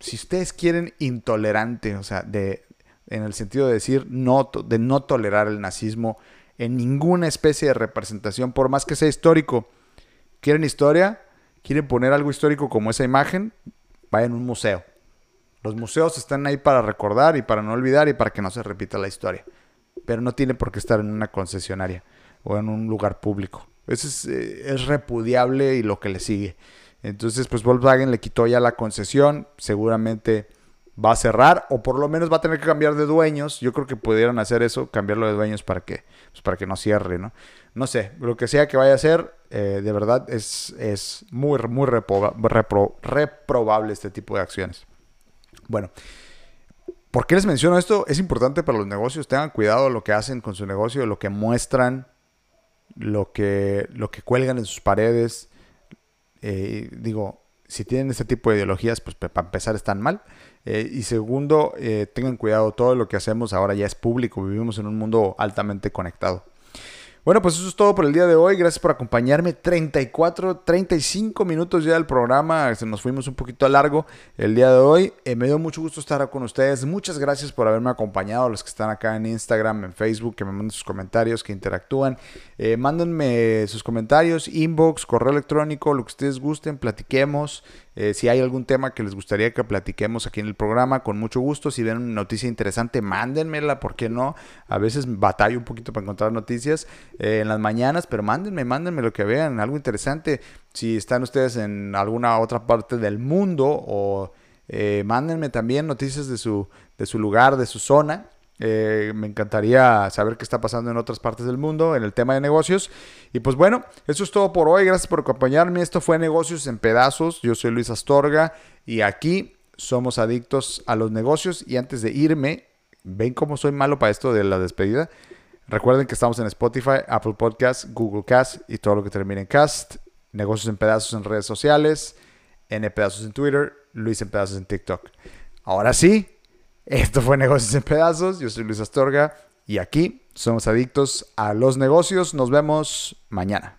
Si 0.00 0.16
ustedes 0.16 0.52
quieren 0.52 0.94
intolerante, 0.98 1.94
o 1.94 2.02
sea, 2.02 2.22
de, 2.22 2.64
en 3.06 3.22
el 3.22 3.34
sentido 3.34 3.68
de 3.68 3.74
decir 3.74 4.06
no, 4.08 4.50
de 4.64 4.78
no 4.78 5.02
tolerar 5.04 5.46
el 5.46 5.60
nazismo 5.60 6.18
en 6.58 6.76
ninguna 6.76 7.28
especie 7.28 7.68
de 7.68 7.74
representación, 7.74 8.52
por 8.52 8.68
más 8.68 8.84
que 8.84 8.96
sea 8.96 9.08
histórico. 9.08 9.68
¿Quieren 10.40 10.64
historia? 10.64 11.22
¿Quieren 11.62 11.88
poner 11.88 12.12
algo 12.12 12.30
histórico 12.30 12.68
como 12.68 12.90
esa 12.90 13.04
imagen? 13.04 13.52
Vayan 14.10 14.32
a 14.32 14.34
un 14.34 14.44
museo. 14.44 14.84
Los 15.62 15.76
museos 15.76 16.16
están 16.16 16.46
ahí 16.46 16.56
para 16.56 16.82
recordar 16.82 17.36
y 17.36 17.42
para 17.42 17.62
no 17.62 17.72
olvidar 17.72 18.08
y 18.08 18.14
para 18.14 18.30
que 18.30 18.42
no 18.42 18.50
se 18.50 18.62
repita 18.62 18.98
la 18.98 19.08
historia. 19.08 19.44
Pero 20.06 20.22
no 20.22 20.32
tiene 20.32 20.54
por 20.54 20.72
qué 20.72 20.78
estar 20.78 21.00
en 21.00 21.10
una 21.10 21.28
concesionaria 21.28 22.02
o 22.42 22.56
en 22.56 22.68
un 22.68 22.86
lugar 22.86 23.20
público. 23.20 23.66
Eso 23.86 24.08
es, 24.08 24.24
eh, 24.26 24.76
repudiable 24.86 25.74
y 25.74 25.82
lo 25.82 26.00
que 26.00 26.08
le 26.08 26.20
sigue. 26.20 26.56
Entonces, 27.02 27.48
pues 27.48 27.62
Volkswagen 27.62 28.10
le 28.10 28.20
quitó 28.20 28.46
ya 28.46 28.60
la 28.60 28.72
concesión. 28.72 29.48
Seguramente 29.58 30.48
va 31.02 31.12
a 31.12 31.16
cerrar 31.16 31.66
o 31.70 31.82
por 31.82 31.98
lo 31.98 32.08
menos 32.08 32.30
va 32.30 32.36
a 32.36 32.40
tener 32.40 32.58
que 32.58 32.66
cambiar 32.66 32.94
de 32.94 33.06
dueños. 33.06 33.60
Yo 33.60 33.72
creo 33.72 33.86
que 33.86 33.96
pudieran 33.96 34.38
hacer 34.38 34.62
eso, 34.62 34.90
cambiarlo 34.90 35.26
de 35.26 35.34
dueños 35.34 35.62
para 35.62 35.82
que, 35.82 36.04
pues 36.30 36.42
para 36.42 36.56
que 36.56 36.66
no 36.66 36.76
cierre, 36.76 37.18
¿no? 37.18 37.32
No 37.74 37.86
sé, 37.86 38.12
lo 38.20 38.36
que 38.36 38.48
sea 38.48 38.66
que 38.66 38.76
vaya 38.76 38.92
a 38.92 38.96
hacer, 38.96 39.34
eh, 39.50 39.80
de 39.82 39.92
verdad 39.92 40.28
es, 40.28 40.70
es 40.78 41.24
muy, 41.30 41.58
muy 41.68 41.86
reprobable 41.86 43.92
este 43.92 44.10
tipo 44.10 44.36
de 44.36 44.42
acciones. 44.42 44.86
Bueno, 45.68 45.90
¿por 47.10 47.26
qué 47.26 47.34
les 47.34 47.46
menciono 47.46 47.78
esto? 47.78 48.06
Es 48.06 48.18
importante 48.18 48.62
para 48.62 48.78
los 48.78 48.86
negocios. 48.86 49.28
Tengan 49.28 49.50
cuidado 49.50 49.90
lo 49.90 50.04
que 50.04 50.12
hacen 50.12 50.40
con 50.40 50.54
su 50.54 50.66
negocio, 50.66 51.06
lo 51.06 51.18
que 51.18 51.28
muestran, 51.28 52.06
lo 52.96 53.32
que, 53.32 53.88
lo 53.92 54.10
que 54.10 54.22
cuelgan 54.22 54.58
en 54.58 54.64
sus 54.64 54.80
paredes. 54.80 55.48
Eh, 56.42 56.88
digo, 56.92 57.40
si 57.70 57.84
tienen 57.84 58.10
este 58.10 58.24
tipo 58.24 58.50
de 58.50 58.56
ideologías, 58.56 59.00
pues 59.00 59.14
para 59.14 59.46
empezar 59.46 59.76
están 59.76 60.00
mal. 60.00 60.22
Eh, 60.64 60.88
y 60.92 61.02
segundo, 61.02 61.72
eh, 61.78 62.06
tengan 62.12 62.36
cuidado, 62.36 62.72
todo 62.72 62.94
lo 62.94 63.08
que 63.08 63.16
hacemos 63.16 63.52
ahora 63.52 63.74
ya 63.74 63.86
es 63.86 63.94
público, 63.94 64.44
vivimos 64.44 64.78
en 64.78 64.86
un 64.86 64.98
mundo 64.98 65.36
altamente 65.38 65.92
conectado. 65.92 66.44
Bueno, 67.22 67.42
pues 67.42 67.56
eso 67.56 67.68
es 67.68 67.76
todo 67.76 67.94
por 67.94 68.06
el 68.06 68.14
día 68.14 68.26
de 68.26 68.34
hoy. 68.34 68.56
Gracias 68.56 68.78
por 68.78 68.92
acompañarme. 68.92 69.52
34, 69.52 70.60
35 70.60 71.44
minutos 71.44 71.84
ya 71.84 71.92
del 71.92 72.06
programa. 72.06 72.74
Se 72.74 72.86
nos 72.86 73.02
fuimos 73.02 73.28
un 73.28 73.34
poquito 73.34 73.66
a 73.66 73.68
largo 73.68 74.06
el 74.38 74.54
día 74.54 74.70
de 74.70 74.78
hoy. 74.78 75.12
Eh, 75.26 75.36
me 75.36 75.44
dio 75.44 75.58
mucho 75.58 75.82
gusto 75.82 76.00
estar 76.00 76.30
con 76.30 76.44
ustedes. 76.44 76.86
Muchas 76.86 77.18
gracias 77.18 77.52
por 77.52 77.68
haberme 77.68 77.90
acompañado. 77.90 78.48
Los 78.48 78.62
que 78.64 78.70
están 78.70 78.88
acá 78.88 79.16
en 79.16 79.26
Instagram, 79.26 79.84
en 79.84 79.92
Facebook, 79.92 80.34
que 80.34 80.46
me 80.46 80.52
manden 80.52 80.70
sus 80.70 80.82
comentarios, 80.82 81.44
que 81.44 81.52
interactúan. 81.52 82.16
Eh, 82.56 82.78
mándenme 82.78 83.66
sus 83.66 83.82
comentarios, 83.82 84.48
inbox, 84.48 85.04
correo 85.04 85.32
electrónico, 85.32 85.92
lo 85.92 86.06
que 86.06 86.12
ustedes 86.12 86.40
gusten, 86.40 86.78
platiquemos. 86.78 87.64
Eh, 88.00 88.14
si 88.14 88.28
hay 88.30 88.40
algún 88.40 88.64
tema 88.64 88.94
que 88.94 89.02
les 89.02 89.14
gustaría 89.14 89.52
que 89.52 89.62
platiquemos 89.62 90.26
aquí 90.26 90.40
en 90.40 90.46
el 90.46 90.54
programa, 90.54 91.02
con 91.02 91.18
mucho 91.18 91.40
gusto. 91.40 91.70
Si 91.70 91.82
ven 91.82 91.98
una 91.98 92.14
noticia 92.14 92.48
interesante, 92.48 93.02
mándenmela, 93.02 93.78
¿por 93.78 93.94
qué 93.94 94.08
no? 94.08 94.36
A 94.68 94.78
veces 94.78 95.04
batallo 95.18 95.58
un 95.58 95.64
poquito 95.64 95.92
para 95.92 96.04
encontrar 96.04 96.32
noticias 96.32 96.86
eh, 97.18 97.40
en 97.42 97.48
las 97.48 97.58
mañanas, 97.58 98.06
pero 98.06 98.22
mándenme, 98.22 98.64
mándenme 98.64 99.02
lo 99.02 99.12
que 99.12 99.24
vean, 99.24 99.60
algo 99.60 99.76
interesante. 99.76 100.40
Si 100.72 100.96
están 100.96 101.22
ustedes 101.22 101.56
en 101.56 101.94
alguna 101.94 102.38
otra 102.38 102.66
parte 102.66 102.96
del 102.96 103.18
mundo 103.18 103.66
o 103.68 104.32
Eh, 104.72 105.02
mándenme 105.04 105.48
también 105.48 105.88
noticias 105.88 106.28
de 106.28 106.38
su, 106.38 106.68
de 106.96 107.04
su 107.04 107.18
lugar, 107.18 107.56
de 107.56 107.66
su 107.66 107.80
zona. 107.80 108.30
Eh, 108.62 109.12
me 109.14 109.26
encantaría 109.26 110.10
saber 110.10 110.36
qué 110.36 110.44
está 110.44 110.60
pasando 110.60 110.90
en 110.90 110.98
otras 110.98 111.18
partes 111.18 111.46
del 111.46 111.56
mundo 111.56 111.96
en 111.96 112.02
el 112.02 112.12
tema 112.12 112.34
de 112.34 112.42
negocios. 112.42 112.90
Y 113.32 113.40
pues 113.40 113.56
bueno, 113.56 113.84
eso 114.06 114.22
es 114.22 114.30
todo 114.30 114.52
por 114.52 114.68
hoy. 114.68 114.84
Gracias 114.84 115.06
por 115.06 115.20
acompañarme. 115.20 115.80
Esto 115.80 116.00
fue 116.00 116.18
Negocios 116.18 116.66
en 116.66 116.78
Pedazos. 116.78 117.40
Yo 117.42 117.54
soy 117.54 117.70
Luis 117.70 117.88
Astorga 117.88 118.52
y 118.84 119.00
aquí 119.00 119.56
somos 119.76 120.18
adictos 120.18 120.82
a 120.86 120.94
los 120.94 121.10
negocios. 121.10 121.64
Y 121.66 121.78
antes 121.78 122.02
de 122.02 122.10
irme, 122.10 122.66
ven 123.02 123.32
cómo 123.32 123.56
soy 123.56 123.72
malo 123.72 123.98
para 123.98 124.10
esto 124.10 124.34
de 124.34 124.44
la 124.44 124.58
despedida. 124.58 125.08
Recuerden 125.66 126.06
que 126.06 126.14
estamos 126.14 126.38
en 126.38 126.46
Spotify, 126.46 126.98
Apple 127.08 127.34
Podcasts, 127.38 127.88
Google 127.94 128.24
Cast 128.26 128.68
y 128.68 128.76
todo 128.78 128.96
lo 128.96 129.04
que 129.04 129.10
termine 129.10 129.42
en 129.42 129.46
cast. 129.46 129.96
Negocios 130.32 130.68
en 130.68 130.76
pedazos 130.76 131.14
en 131.14 131.24
redes 131.24 131.46
sociales, 131.46 132.16
N 132.68 132.88
pedazos 132.90 133.24
en 133.24 133.32
Twitter, 133.32 133.72
Luis 133.94 134.20
en 134.20 134.28
pedazos 134.28 134.58
en 134.58 134.66
TikTok. 134.66 135.08
Ahora 135.64 135.92
sí, 135.92 136.39
esto 136.90 137.22
fue 137.22 137.36
Negocios 137.36 137.72
en 137.76 137.82
Pedazos. 137.82 138.40
Yo 138.40 138.50
soy 138.50 138.64
Luis 138.64 138.80
Astorga 138.80 139.36
y 139.64 139.78
aquí 139.78 140.26
somos 140.34 140.66
adictos 140.66 141.24
a 141.36 141.54
los 141.54 141.76
negocios. 141.76 142.34
Nos 142.34 142.50
vemos 142.50 143.14
mañana. 143.28 143.78